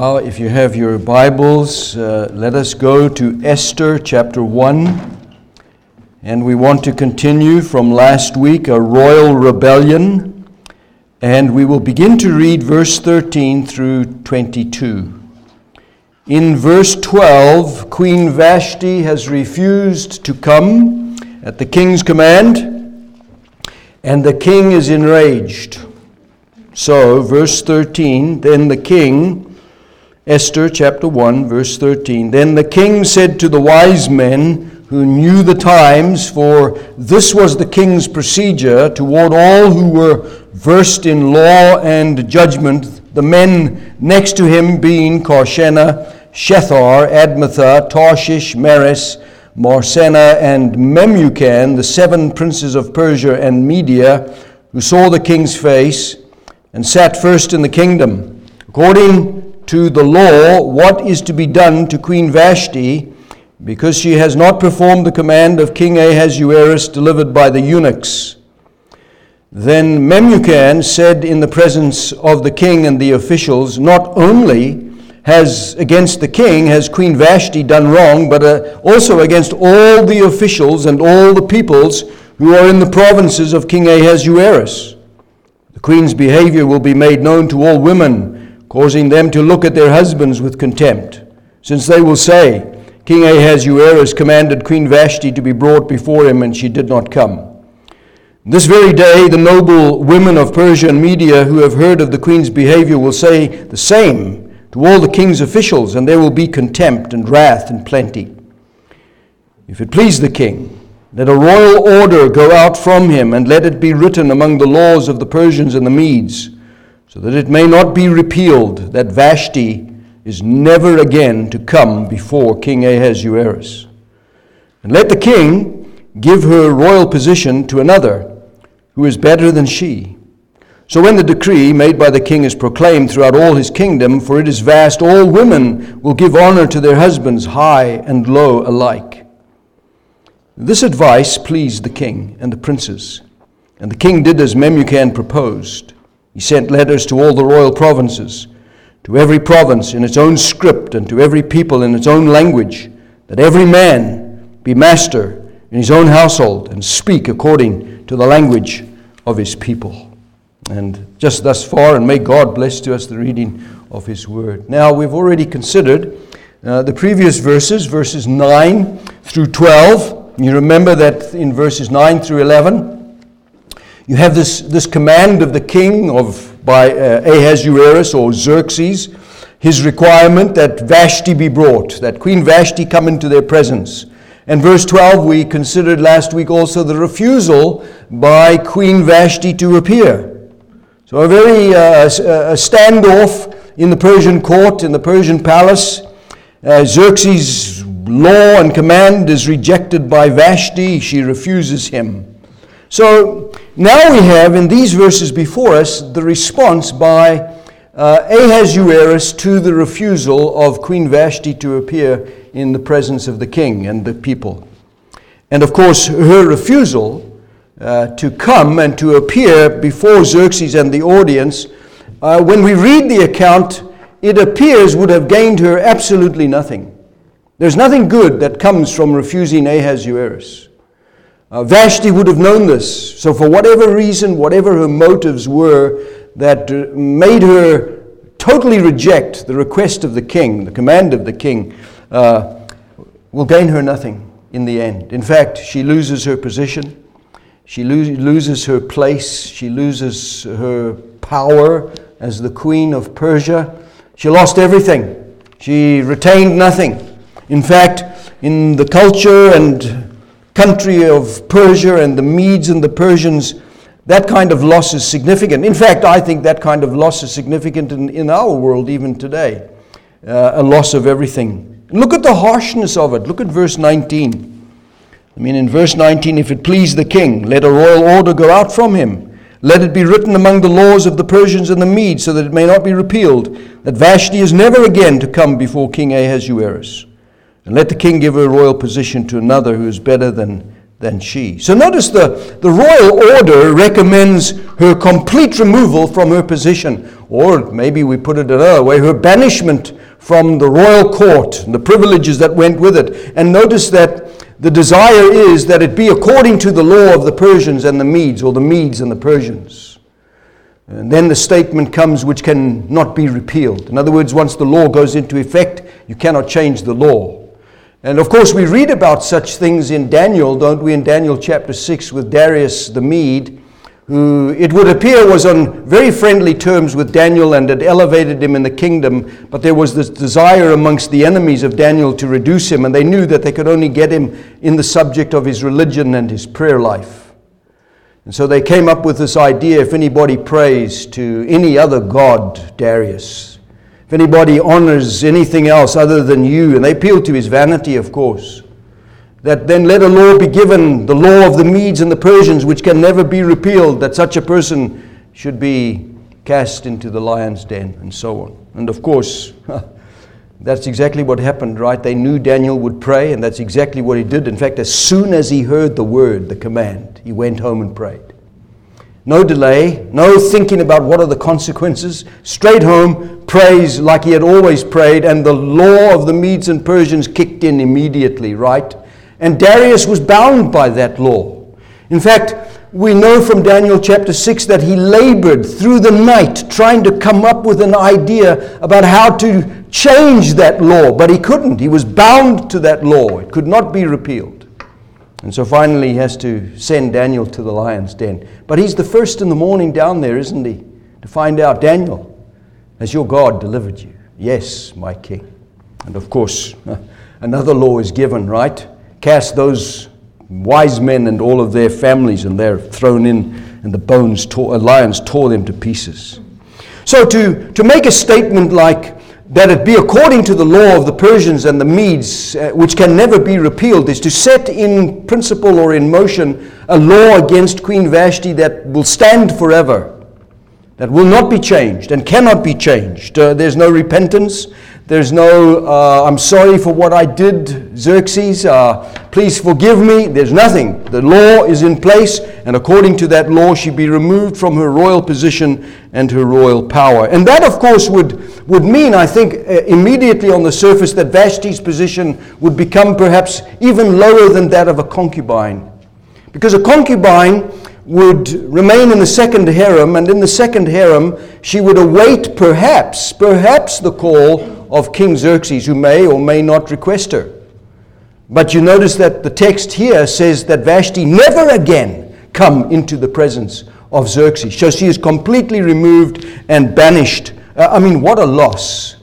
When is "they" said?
91.88-92.00, 332.94-333.04, 333.42-333.52, 338.46-338.62, 346.84-346.90, 362.02-362.16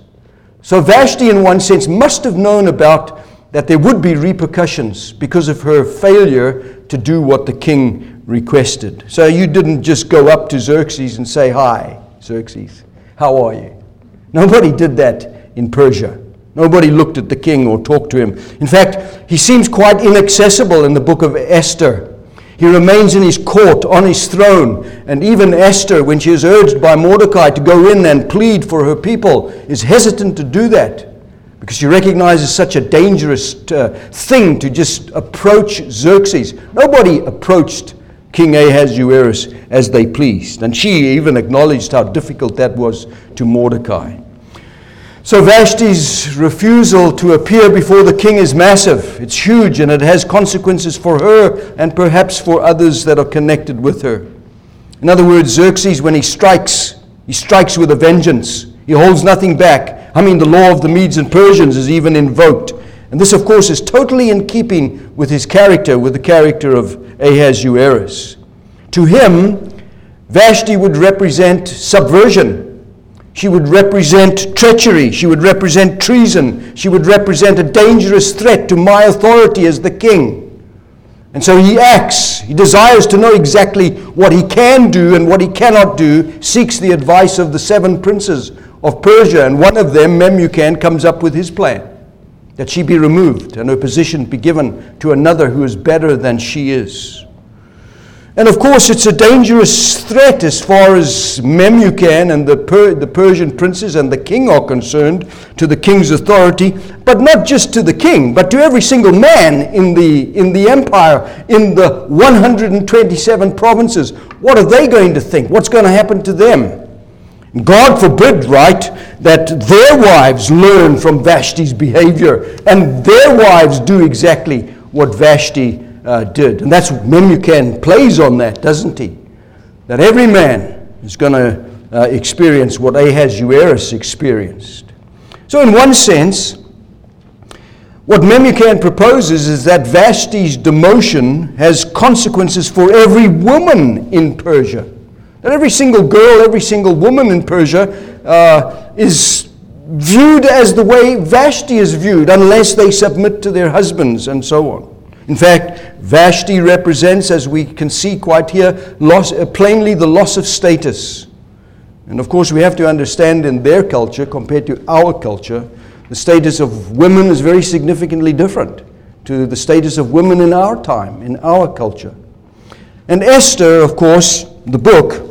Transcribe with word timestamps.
So 0.62 0.80
Vashti, 0.80 1.30
in 1.30 1.44
one 1.44 1.60
sense, 1.60 1.88
must 1.88 2.24
have 2.24 2.38
known 2.38 2.70
about 2.70 3.20
that 3.52 3.68
there 3.68 3.80
would 3.80 4.02
be 4.02 4.16
repercussions 4.16 5.12
because 5.12 5.50
of 5.50 5.62
her 5.62 5.84
failure 5.84 6.82
to 6.84 6.98
do 6.98 7.22
what 7.22 7.46
the 7.46 7.54
king 7.54 8.22
requested. 8.26 9.04
So 9.08 9.26
you 9.26 9.48
didn't 9.48 9.84
just 9.84 10.10
go 10.10 10.30
up 10.30 10.48
to 10.50 10.60
Xerxes 10.60 11.18
and 11.18 11.28
say, 11.28 11.50
Hi, 11.50 12.02
Xerxes, 12.22 12.84
how 13.18 13.44
are 13.44 13.54
you? 13.54 13.74
Nobody 14.32 14.72
did 14.72 14.96
that 14.98 15.37
in 15.58 15.70
Persia. 15.70 16.20
Nobody 16.56 16.90
looked 16.90 17.18
at 17.18 17.30
the 17.30 17.36
king 17.36 17.68
or 17.68 17.82
talked 17.84 18.10
to 18.12 18.18
him. 18.18 18.38
In 18.62 18.68
fact, 18.68 19.30
he 19.30 19.38
seems 19.38 19.68
quite 19.68 20.02
inaccessible 20.02 20.86
in 20.86 20.94
the 20.94 21.00
book 21.00 21.22
of 21.22 21.36
Esther. 21.36 22.16
He 22.58 22.66
remains 22.66 23.14
in 23.14 23.22
his 23.22 23.38
court, 23.38 23.86
on 23.86 24.04
his 24.04 24.28
throne. 24.28 24.84
And 25.06 25.24
even 25.24 25.54
Esther, 25.54 26.04
when 26.04 26.20
she 26.20 26.32
is 26.32 26.44
urged 26.44 26.82
by 26.82 26.96
Mordecai 26.96 27.52
to 27.52 27.62
go 27.62 27.92
in 27.92 28.06
and 28.06 28.28
plead 28.28 28.68
for 28.68 28.84
her 28.86 28.96
people, 28.96 29.50
is 29.70 29.84
hesitant 29.84 30.36
to 30.38 30.44
do 30.44 30.68
that 30.70 31.14
because 31.60 31.78
she 31.78 31.86
recognizes 31.86 32.54
such 32.54 32.76
a 32.76 32.82
dangerous 32.82 33.70
uh, 33.72 33.90
thing 34.12 34.58
to 34.58 34.70
just 34.70 35.10
approach 35.12 35.84
Xerxes. 35.92 36.54
Nobody 36.74 37.20
approached 37.20 37.94
King 38.32 38.56
Ahasuerus 38.56 39.54
as 39.70 39.92
they 39.92 40.08
pleased. 40.08 40.64
And 40.64 40.76
she 40.76 41.10
even 41.16 41.38
acknowledged 41.38 41.92
how 41.92 42.04
difficult 42.04 42.56
that 42.56 42.76
was 42.76 43.06
to 43.36 43.46
Mordecai. 43.46 44.18
So 45.28 45.44
Vashti's 45.44 46.38
refusal 46.38 47.12
to 47.18 47.34
appear 47.34 47.70
before 47.70 48.02
the 48.02 48.14
king 48.14 48.38
is 48.38 48.56
massive. 48.56 49.20
It's 49.20 49.36
huge 49.36 49.82
and 49.82 49.92
it 49.92 50.00
has 50.00 50.24
consequences 50.24 50.96
for 50.96 51.20
her 51.20 51.76
and 51.76 51.94
perhaps 51.94 52.40
for 52.40 52.62
others 52.62 53.04
that 53.04 53.20
are 53.20 53.26
connected 53.26 53.78
with 53.78 54.02
her. 54.04 54.26
In 55.02 55.10
other 55.10 55.28
words, 55.28 55.50
Xerxes, 55.50 56.02
when 56.02 56.16
he 56.16 56.22
strikes, 56.22 56.96
he 57.26 57.34
strikes 57.34 57.78
with 57.78 57.92
a 57.92 57.96
vengeance. 57.98 58.68
He 58.86 58.94
holds 58.94 59.22
nothing 59.22 59.58
back. 59.58 60.16
I 60.16 60.22
mean, 60.22 60.38
the 60.38 60.48
law 60.48 60.72
of 60.72 60.80
the 60.80 60.88
Medes 60.88 61.18
and 61.18 61.30
Persians 61.30 61.76
is 61.76 61.90
even 61.92 62.16
invoked. 62.16 62.72
And 63.12 63.20
this, 63.20 63.34
of 63.34 63.44
course, 63.44 63.70
is 63.70 63.82
totally 63.82 64.30
in 64.30 64.48
keeping 64.48 65.14
with 65.18 65.30
his 65.30 65.46
character, 65.46 66.00
with 66.00 66.14
the 66.14 66.20
character 66.20 66.74
of 66.74 66.96
Ahasuerus. 67.20 68.38
To 68.92 69.04
him, 69.04 69.78
Vashti 70.30 70.78
would 70.78 70.96
represent 70.96 71.68
subversion 71.68 72.67
she 73.38 73.48
would 73.48 73.68
represent 73.68 74.58
treachery. 74.58 75.12
She 75.12 75.28
would 75.28 75.44
represent 75.44 76.02
treason. 76.02 76.76
She 76.76 76.90
would 76.90 77.06
represent 77.06 77.60
a 77.60 77.64
dangerous 77.64 78.34
threat 78.34 78.68
to 78.70 78.76
my 78.76 79.04
authority 79.04 79.68
as 79.68 79.80
the 79.80 79.92
king. 79.92 80.44
And 81.36 81.44
so 81.44 81.56
he 81.60 81.78
acts. 81.78 82.40
He 82.40 82.56
desires 82.56 83.06
to 83.06 83.18
know 83.18 83.36
exactly 83.36 83.92
what 83.92 84.32
he 84.32 84.42
can 84.42 84.90
do 84.90 85.14
and 85.14 85.28
what 85.28 85.40
he 85.40 85.48
cannot 85.48 85.98
do, 85.98 86.42
seeks 86.42 86.80
the 86.80 86.90
advice 86.90 87.38
of 87.38 87.54
the 87.54 87.60
seven 87.60 88.02
princes 88.02 88.54
of 88.82 89.04
Persia. 89.04 89.46
And 89.46 89.60
one 89.60 89.78
of 89.78 89.94
them, 89.94 90.18
Memucan, 90.18 90.82
comes 90.82 91.06
up 91.06 91.22
with 91.22 91.36
his 91.36 91.52
plan 91.52 91.96
that 92.56 92.72
she 92.72 92.82
be 92.82 92.98
removed 92.98 93.58
and 93.58 93.70
her 93.70 93.78
position 93.78 94.26
be 94.26 94.38
given 94.38 94.98
to 94.98 95.12
another 95.12 95.52
who 95.52 95.64
is 95.64 95.76
better 95.76 96.18
than 96.18 96.40
she 96.40 96.72
is. 96.72 97.27
And 98.38 98.48
of 98.48 98.60
course, 98.60 98.92
it's 98.92 99.08
a 99.08 99.12
dangerous 99.12 100.04
threat 100.04 100.44
as 100.44 100.64
far 100.64 100.96
as 100.96 101.40
Memucan 101.40 102.32
and 102.32 102.48
the, 102.48 102.56
per- 102.56 102.94
the 102.94 103.08
Persian 103.08 103.58
princes 103.58 103.96
and 103.96 104.14
the 104.14 104.18
king 104.18 104.48
are 104.48 104.64
concerned 104.64 105.28
to 105.58 105.66
the 105.66 105.76
king's 105.76 106.12
authority, 106.12 106.78
but 107.04 107.20
not 107.20 107.48
just 107.48 107.74
to 107.74 107.82
the 107.82 107.96
king, 107.96 108.36
but 108.36 108.52
to 108.52 108.60
every 108.60 108.82
single 108.82 109.12
man 109.12 109.74
in 109.74 109.96
the, 109.96 110.38
in 110.38 110.54
the 110.54 110.70
empire, 110.70 111.44
in 111.50 111.74
the 111.74 112.06
127 112.10 113.56
provinces. 113.56 114.12
What 114.40 114.60
are 114.60 114.66
they 114.66 114.88
going 114.88 115.16
to 115.16 115.22
think? 115.22 115.50
What's 115.50 115.70
going 115.70 115.86
to 115.86 115.90
happen 115.90 116.22
to 116.22 116.32
them? 116.32 116.88
God 117.64 118.00
forbid, 118.00 118.46
right, 118.46 118.82
that 119.20 119.48
their 119.62 119.98
wives 119.98 120.52
learn 120.52 120.98
from 120.98 121.24
Vashti's 121.24 121.74
behavior 121.74 122.56
and 122.68 123.04
their 123.04 123.36
wives 123.36 123.80
do 123.80 124.06
exactly 124.06 124.68
what 124.92 125.16
Vashti 125.16 125.87
uh, 126.08 126.24
did. 126.24 126.62
And 126.62 126.72
that's 126.72 126.90
Memucan 126.90 127.82
plays 127.82 128.20
on 128.20 128.38
that, 128.38 128.62
doesn't 128.62 128.98
he? 128.98 129.18
That 129.88 130.00
every 130.00 130.26
man 130.26 130.88
is 131.04 131.16
going 131.16 131.34
to 131.34 131.70
uh, 131.92 132.08
experience 132.08 132.80
what 132.80 132.96
Ahasuerus 132.96 133.94
experienced. 133.94 134.86
So, 135.48 135.62
in 135.62 135.74
one 135.74 135.94
sense, 135.94 136.58
what 138.06 138.22
Memucan 138.22 138.80
proposes 138.80 139.50
is 139.50 139.66
that 139.66 139.86
Vashti's 139.86 140.58
demotion 140.58 141.56
has 141.58 141.84
consequences 141.84 142.70
for 142.70 142.92
every 142.94 143.28
woman 143.28 144.12
in 144.14 144.38
Persia. 144.38 144.90
That 145.42 145.52
every 145.52 145.70
single 145.70 146.08
girl, 146.08 146.42
every 146.42 146.62
single 146.62 146.96
woman 146.96 147.28
in 147.28 147.44
Persia 147.44 147.92
uh, 148.26 148.94
is 148.96 149.50
viewed 149.90 150.46
as 150.46 150.74
the 150.74 150.84
way 150.84 151.16
Vashti 151.16 151.78
is 151.78 151.94
viewed, 151.94 152.30
unless 152.30 152.76
they 152.76 152.92
submit 152.92 153.42
to 153.42 153.52
their 153.52 153.70
husbands 153.70 154.28
and 154.30 154.44
so 154.44 154.72
on. 154.72 154.98
In 155.28 155.36
fact, 155.36 155.87
Vashti 156.00 156.60
represents, 156.60 157.32
as 157.32 157.48
we 157.48 157.66
can 157.66 157.90
see 157.90 158.18
quite 158.18 158.50
here, 158.50 158.96
loss, 159.00 159.32
uh, 159.32 159.46
plainly 159.46 159.94
the 159.94 160.08
loss 160.08 160.38
of 160.38 160.46
status. 160.46 161.28
And 162.08 162.20
of 162.20 162.30
course, 162.30 162.52
we 162.52 162.62
have 162.62 162.76
to 162.78 162.88
understand 162.88 163.46
in 163.46 163.64
their 163.64 163.84
culture 163.84 164.26
compared 164.26 164.66
to 164.68 164.84
our 164.88 165.18
culture, 165.18 165.68
the 166.10 166.16
status 166.16 166.60
of 166.60 166.96
women 166.96 167.28
is 167.28 167.42
very 167.42 167.62
significantly 167.62 168.32
different 168.32 168.82
to 169.26 169.46
the 169.46 169.56
status 169.56 169.98
of 169.98 170.12
women 170.12 170.40
in 170.40 170.54
our 170.54 170.82
time, 170.82 171.22
in 171.22 171.36
our 171.38 171.72
culture. 171.72 172.16
And 173.10 173.24
Esther, 173.24 173.82
of 173.82 173.96
course, 173.96 174.46
the 174.66 174.78
book, 174.78 175.28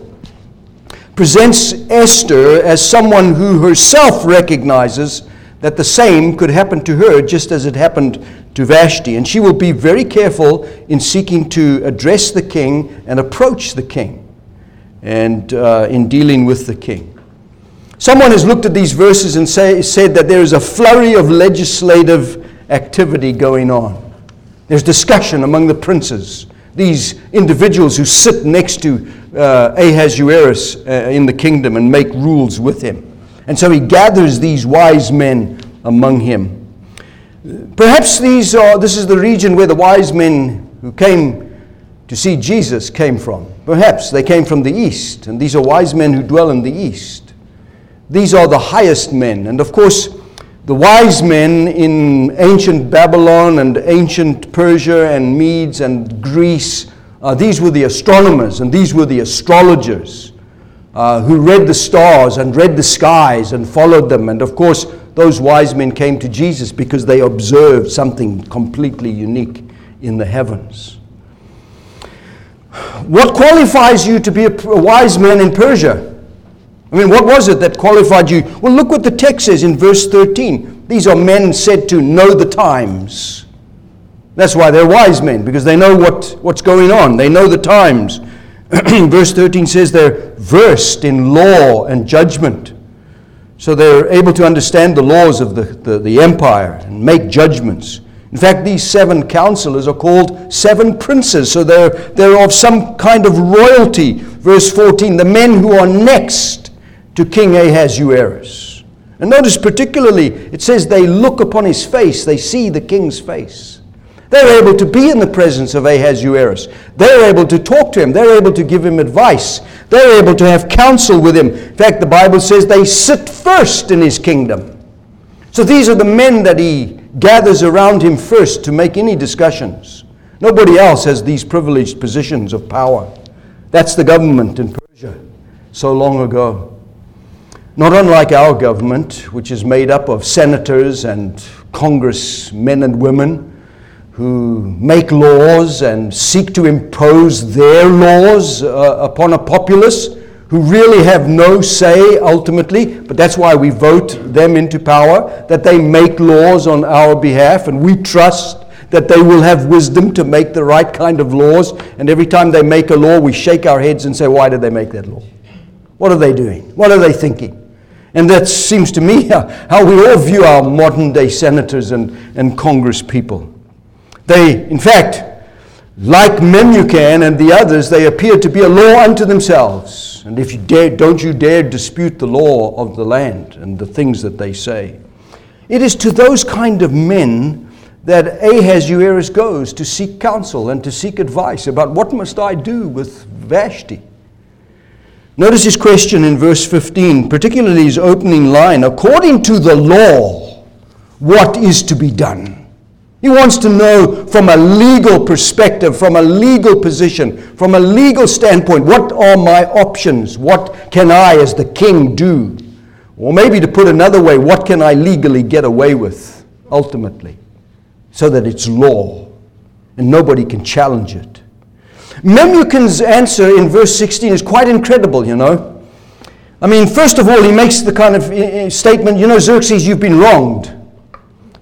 presents 1.15 1.73
Esther 1.91 2.63
as 2.63 2.87
someone 2.87 3.35
who 3.35 3.61
herself 3.61 4.27
recognizes 4.27 5.23
that 5.67 5.77
the 5.77 5.83
same 5.83 6.37
could 6.37 6.49
happen 6.49 6.81
to 6.85 6.95
her 6.95 7.21
just 7.21 7.51
as 7.51 7.67
it 7.67 7.75
happened 7.75 8.25
to 8.55 8.65
Vashti. 8.65 9.17
And 9.17 9.27
she 9.27 9.41
will 9.41 9.53
be 9.53 9.73
very 9.73 10.05
careful 10.05 10.63
in 10.87 11.01
seeking 11.01 11.49
to 11.49 11.83
address 11.85 12.31
the 12.31 12.41
king 12.41 13.03
and 13.09 13.19
approach 13.19 13.75
the 13.75 13.83
king 13.83 14.33
and 15.03 15.53
uh, 15.55 15.89
in 15.91 16.09
dealing 16.09 16.45
with 16.45 16.69
the 16.69 16.75
king. 16.77 17.19
Someone 17.99 18.31
has 18.31 18.45
looked 18.45 18.65
at 18.65 18.75
these 18.75 18.93
verses 18.93 19.35
and 19.35 19.49
say, 19.49 19.83
said 19.83 20.15
that 20.15 20.29
there 20.29 20.41
is 20.41 20.53
a 20.53 20.61
flurry 20.61 21.15
of 21.15 21.31
legislative 21.31 22.49
activity 22.71 23.33
going 23.33 23.69
on. 23.69 24.15
There's 24.69 24.85
discussion 24.85 25.43
among 25.43 25.67
the 25.67 25.75
princes, 25.75 26.47
these 26.77 27.21
individuals 27.33 27.97
who 27.97 28.05
sit 28.05 28.47
next 28.47 28.85
to 28.85 29.05
uh, 29.35 29.75
Ahasuerus 29.77 30.77
uh, 30.87 31.09
in 31.11 31.27
the 31.27 31.33
kingdom 31.33 31.77
and 31.77 31.91
make 31.91 32.07
rules 32.11 32.61
with 32.61 32.81
him. 32.81 33.06
And 33.47 33.59
so 33.59 33.71
he 33.71 33.81
gathers 33.81 34.41
these 34.41 34.67
wise 34.67 35.13
men 35.13 35.61
among 35.85 36.21
him 36.21 36.67
Perhaps 37.77 38.19
these 38.19 38.55
are, 38.55 38.79
this 38.79 38.97
is 38.97 39.07
the 39.07 39.17
region 39.17 39.55
where 39.55 39.69
the 39.69 39.75
wise 39.75 40.13
men 40.13 40.69
who 40.81 40.91
came 40.93 41.55
to 42.09 42.17
see 42.17 42.37
Jesus 42.37 42.91
came 42.91 43.19
from. 43.19 43.47
Perhaps 43.65 44.11
they 44.11 44.23
came 44.23 44.45
from 44.45 44.63
the 44.63 44.73
east, 44.73 45.29
and 45.29 45.39
these 45.39 45.55
are 45.55 45.63
wise 45.63 45.95
men 45.95 46.13
who 46.13 46.23
dwell 46.23 46.51
in 46.51 46.63
the 46.63 46.73
east. 46.73 47.35
These 48.11 48.35
are 48.35 48.49
the 48.49 48.59
highest 48.59 49.13
men. 49.13 49.47
And 49.47 49.61
of 49.61 49.71
course, 49.71 50.09
the 50.65 50.75
wise 50.75 51.23
men 51.23 51.69
in 51.69 52.35
ancient 52.39 52.91
Babylon 52.91 53.61
and 53.61 53.77
ancient 53.79 54.53
Persia 54.53 55.11
and 55.11 55.39
Medes 55.39 55.81
and 55.81 56.21
Greece, 56.21 56.87
uh, 57.23 57.35
these 57.35 57.61
were 57.61 57.71
the 57.71 57.85
astronomers 57.85 58.61
and 58.61 58.73
these 58.73 58.93
were 58.93 59.07
the 59.07 59.21
astrologers 59.21 60.33
uh, 60.97 61.21
who 61.21 61.39
read 61.39 61.67
the 61.67 61.75
stars 61.75 62.39
and 62.39 62.57
read 62.57 62.75
the 62.75 62.83
skies 62.83 63.53
and 63.53 63.69
followed 63.69 64.09
them. 64.09 64.31
And 64.31 64.41
of 64.41 64.57
course, 64.57 64.87
those 65.15 65.43
wise 65.43 65.75
men 65.75 65.93
came 65.93 66.19
to 66.21 66.29
Jesus 66.29 66.73
because 66.73 67.05
they 67.05 67.21
observed 67.21 67.91
something 67.91 68.43
completely 68.45 69.11
unique 69.11 69.63
in 70.01 70.17
the 70.17 70.25
heavens. 70.25 70.95
What 73.05 73.35
qualifies 73.35 74.07
you 74.07 74.19
to 74.21 74.33
be 74.33 74.47
a 74.47 74.51
wise 74.65 75.19
man 75.19 75.39
in 75.39 75.53
Persia? 75.53 76.15
I 76.91 76.97
mean, 76.97 77.11
what 77.11 77.27
was 77.27 77.49
it 77.49 77.61
that 77.61 77.77
qualified 77.77 78.31
you? 78.31 78.43
Well, 78.63 78.73
look 78.73 78.89
what 78.89 79.03
the 79.03 79.11
text 79.11 79.47
says 79.47 79.65
in 79.65 79.77
verse 79.77 80.07
13. 80.07 80.87
These 80.89 81.07
are 81.07 81.17
men 81.17 81.53
said 81.53 81.91
to 81.91 82.01
know 82.01 82.33
the 82.33 82.49
times. 82.49 83.45
That's 84.35 84.57
why 84.57 84.71
they're 84.71 84.89
wise 84.89 85.21
men, 85.21 85.45
because 85.45 85.65
they 85.65 85.77
know 85.77 85.95
what, 85.95 86.39
what's 86.41 86.63
going 86.63 86.91
on. 86.91 87.19
They 87.19 87.29
know 87.29 87.49
the 87.49 87.59
times. 87.59 88.21
verse 89.11 89.33
13 89.33 89.67
says 89.67 89.93
they're 89.93 90.35
versed 90.37 91.05
in 91.05 91.33
law 91.33 91.85
and 91.85 92.07
judgment. 92.07 92.73
So 93.59 93.75
they're 93.75 94.09
able 94.09 94.33
to 94.35 94.45
understand 94.45 94.97
the 94.97 95.03
laws 95.03 95.41
of 95.41 95.55
the, 95.55 95.63
the, 95.63 95.99
the, 95.99 96.21
empire 96.21 96.73
and 96.85 97.03
make 97.03 97.29
judgments. 97.29 98.01
In 98.33 98.39
fact, 98.39 98.65
these 98.65 98.83
seven 98.83 99.29
counselors 99.29 99.89
are 99.89 99.95
called 99.95 100.53
seven 100.53 100.99
princes, 100.99 101.51
so 101.51 101.65
they're, 101.65 101.91
they're 101.91 102.45
of 102.45 102.53
some 102.53 102.97
kind 102.97 103.25
of 103.25 103.39
royalty. 103.39 104.15
Verse 104.15 104.71
14 104.71 105.17
the 105.17 105.25
men 105.25 105.61
who 105.61 105.73
are 105.73 105.87
next 105.87 106.73
to 107.15 107.25
King 107.25 107.57
Ahasuerus. 107.57 108.85
And 109.21 109.31
notice 109.31 109.57
particularly, 109.57 110.27
it 110.27 110.61
says 110.61 110.87
they 110.87 111.07
look 111.07 111.41
upon 111.41 111.65
his 111.65 111.85
face, 111.85 112.25
they 112.25 112.37
see 112.37 112.69
the 112.69 112.81
king's 112.81 113.19
face. 113.19 113.76
They're 114.31 114.61
able 114.61 114.77
to 114.77 114.85
be 114.85 115.11
in 115.11 115.19
the 115.19 115.27
presence 115.27 115.75
of 115.75 115.87
Ahasuerus. 115.87 116.69
They're 116.97 117.31
able 117.31 117.47
to 117.47 117.59
talk 117.59 117.93
to 117.93 118.03
him. 118.03 118.13
They're 118.13 118.37
able 118.37 118.53
to 118.53 118.65
give 118.65 118.85
him 118.85 118.99
advice. 118.99 119.61
They're 119.89 120.21
able 120.21 120.35
to 120.35 120.45
have 120.45 120.69
counsel 120.69 121.21
with 121.21 121.37
him. 121.37 121.51
In 121.51 121.75
fact, 121.77 122.01
the 122.01 122.07
Bible 122.07 122.41
says 122.41 122.67
they 122.67 122.85
sit 122.85 123.29
first 123.29 123.91
in 123.91 124.01
his 124.01 124.19
kingdom. 124.19 124.77
So 125.53 125.65
these 125.65 125.89
are 125.89 125.95
the 125.95 126.05
men 126.05 126.43
that 126.43 126.59
he 126.59 127.01
gathers 127.19 127.63
around 127.63 128.03
him 128.03 128.17
first 128.17 128.65
to 128.65 128.73
make 128.73 128.97
any 128.97 129.15
discussions. 129.17 130.05
Nobody 130.41 130.77
else 130.77 131.05
has 131.05 131.23
these 131.23 131.45
privileged 131.45 132.01
positions 132.01 132.53
of 132.53 132.69
power. 132.69 133.11
That's 133.71 133.95
the 133.95 134.05
government 134.05 134.59
in 134.59 134.73
Persia 134.75 135.19
so 135.73 135.93
long 135.93 136.21
ago. 136.21 136.79
Not 137.77 137.93
unlike 137.93 138.33
our 138.33 138.59
government, 138.59 139.33
which 139.33 139.51
is 139.51 139.65
made 139.65 139.91
up 139.91 140.09
of 140.09 140.25
senators 140.25 141.05
and 141.05 141.43
congressmen 141.73 142.83
and 142.83 143.01
women 143.01 143.56
who 144.17 144.63
make 144.81 145.13
laws 145.13 145.83
and 145.83 146.13
seek 146.13 146.55
to 146.55 146.65
impose 146.65 147.55
their 147.55 147.85
laws 147.87 148.63
uh, 148.63 148.97
upon 148.99 149.35
a 149.35 149.39
populace 149.39 150.09
who 150.49 150.63
really 150.63 151.05
have 151.05 151.29
no 151.29 151.61
say 151.61 152.17
ultimately, 152.19 152.99
but 152.99 153.19
that's 153.19 153.37
why 153.37 153.55
we 153.55 153.69
vote 153.69 154.19
them 154.33 154.57
into 154.57 154.79
power, 154.79 155.45
that 155.51 155.63
they 155.63 155.79
make 155.79 156.19
laws 156.19 156.67
on 156.67 156.83
our 156.83 157.15
behalf, 157.15 157.69
and 157.69 157.79
we 157.79 157.95
trust 157.95 158.65
that 158.89 159.07
they 159.07 159.21
will 159.21 159.43
have 159.43 159.67
wisdom 159.67 160.15
to 160.15 160.25
make 160.25 160.55
the 160.55 160.65
right 160.65 160.95
kind 160.95 161.21
of 161.21 161.35
laws. 161.35 161.73
And 161.99 162.09
every 162.09 162.27
time 162.27 162.51
they 162.51 162.63
make 162.63 162.89
a 162.89 162.97
law, 162.97 163.21
we 163.21 163.35
shake 163.35 163.67
our 163.67 163.81
heads 163.81 164.07
and 164.07 164.17
say, 164.17 164.29
Why 164.29 164.49
did 164.49 164.63
they 164.63 164.71
make 164.71 164.93
that 164.93 165.07
law? 165.07 165.23
What 165.99 166.11
are 166.11 166.19
they 166.19 166.33
doing? 166.33 166.75
What 166.75 166.91
are 166.91 166.99
they 166.99 167.13
thinking? 167.13 167.63
And 168.15 168.31
that 168.31 168.49
seems 168.49 168.91
to 168.93 169.03
me 169.03 169.25
how 169.29 169.85
we 169.85 170.07
all 170.09 170.17
view 170.17 170.45
our 170.45 170.63
modern 170.63 171.13
day 171.13 171.29
senators 171.29 171.91
and, 171.91 172.17
and 172.39 172.57
congress 172.57 173.03
people. 173.03 173.53
They, 174.27 174.69
in 174.69 174.79
fact, 174.79 175.23
like 175.99 176.41
Memucan 176.43 177.27
and 177.27 177.39
the 177.39 177.53
others, 177.53 177.89
they 177.89 178.07
appear 178.07 178.39
to 178.39 178.49
be 178.49 178.61
a 178.61 178.69
law 178.69 179.03
unto 179.03 179.25
themselves. 179.25 180.25
And 180.27 180.39
if 180.39 180.53
you 180.53 180.59
dare, 180.59 180.95
don't 180.95 181.23
you 181.23 181.33
dare 181.33 181.63
dispute 181.63 182.19
the 182.19 182.27
law 182.27 182.75
of 182.77 182.97
the 182.97 183.05
land 183.05 183.55
and 183.55 183.79
the 183.79 183.87
things 183.87 184.21
that 184.23 184.37
they 184.37 184.53
say. 184.53 185.01
It 185.69 185.83
is 185.83 185.97
to 185.97 186.11
those 186.11 186.45
kind 186.45 186.83
of 186.83 186.93
men 186.93 187.73
that 188.05 188.43
Ahasuerus 188.43 189.31
goes 189.31 189.73
to 189.73 189.85
seek 189.85 190.21
counsel 190.21 190.71
and 190.71 190.83
to 190.85 190.93
seek 190.93 191.19
advice 191.19 191.67
about 191.67 191.91
what 191.91 192.13
must 192.13 192.39
I 192.39 192.55
do 192.55 192.87
with 192.87 193.25
Vashti. 193.25 194.01
Notice 195.37 195.65
his 195.65 195.77
question 195.77 196.25
in 196.25 196.39
verse 196.39 196.65
15, 196.65 197.29
particularly 197.29 197.85
his 197.85 197.99
opening 197.99 198.47
line 198.47 198.85
according 198.85 199.43
to 199.43 199.59
the 199.59 199.75
law, 199.75 200.63
what 201.19 201.57
is 201.57 201.83
to 201.83 201.97
be 201.97 202.11
done? 202.11 202.56
He 203.27 203.31
wants 203.31 203.59
to 203.59 203.69
know 203.69 204.25
from 204.27 204.49
a 204.51 204.57
legal 204.57 205.27
perspective, 205.27 205.99
from 205.99 206.15
a 206.15 206.23
legal 206.23 206.81
position, 206.81 207.37
from 207.57 207.75
a 207.75 207.81
legal 207.81 208.29
standpoint, 208.29 208.85
what 208.85 209.11
are 209.11 209.37
my 209.37 209.65
options? 209.65 210.39
What 210.39 210.93
can 210.93 211.11
I, 211.11 211.35
as 211.35 211.53
the 211.53 211.65
king, 211.65 212.15
do? 212.15 212.57
Or 213.17 213.33
maybe 213.33 213.59
to 213.59 213.67
put 213.67 213.89
another 213.89 214.23
way, 214.23 214.39
what 214.39 214.65
can 214.65 214.81
I 214.81 214.93
legally 214.93 215.43
get 215.43 215.65
away 215.65 215.97
with 215.97 216.47
ultimately? 216.71 217.37
So 218.13 218.31
that 218.31 218.47
it's 218.47 218.69
law 218.69 219.27
and 219.97 220.09
nobody 220.09 220.45
can 220.45 220.63
challenge 220.63 221.17
it. 221.17 221.43
Memucan's 222.23 223.01
answer 223.01 223.59
in 223.59 223.69
verse 223.69 223.99
16 223.99 224.33
is 224.35 224.41
quite 224.41 224.69
incredible, 224.69 225.27
you 225.27 225.35
know. 225.35 225.85
I 226.63 226.69
mean, 226.69 226.87
first 226.87 227.19
of 227.19 227.29
all, 227.29 227.43
he 227.43 227.51
makes 227.51 227.81
the 227.81 227.93
kind 227.93 228.15
of 228.15 228.31
uh, 228.31 228.71
statement, 228.71 229.19
you 229.19 229.27
know, 229.27 229.41
Xerxes, 229.41 229.85
you've 229.85 229.99
been 229.99 230.17
wronged. 230.17 230.76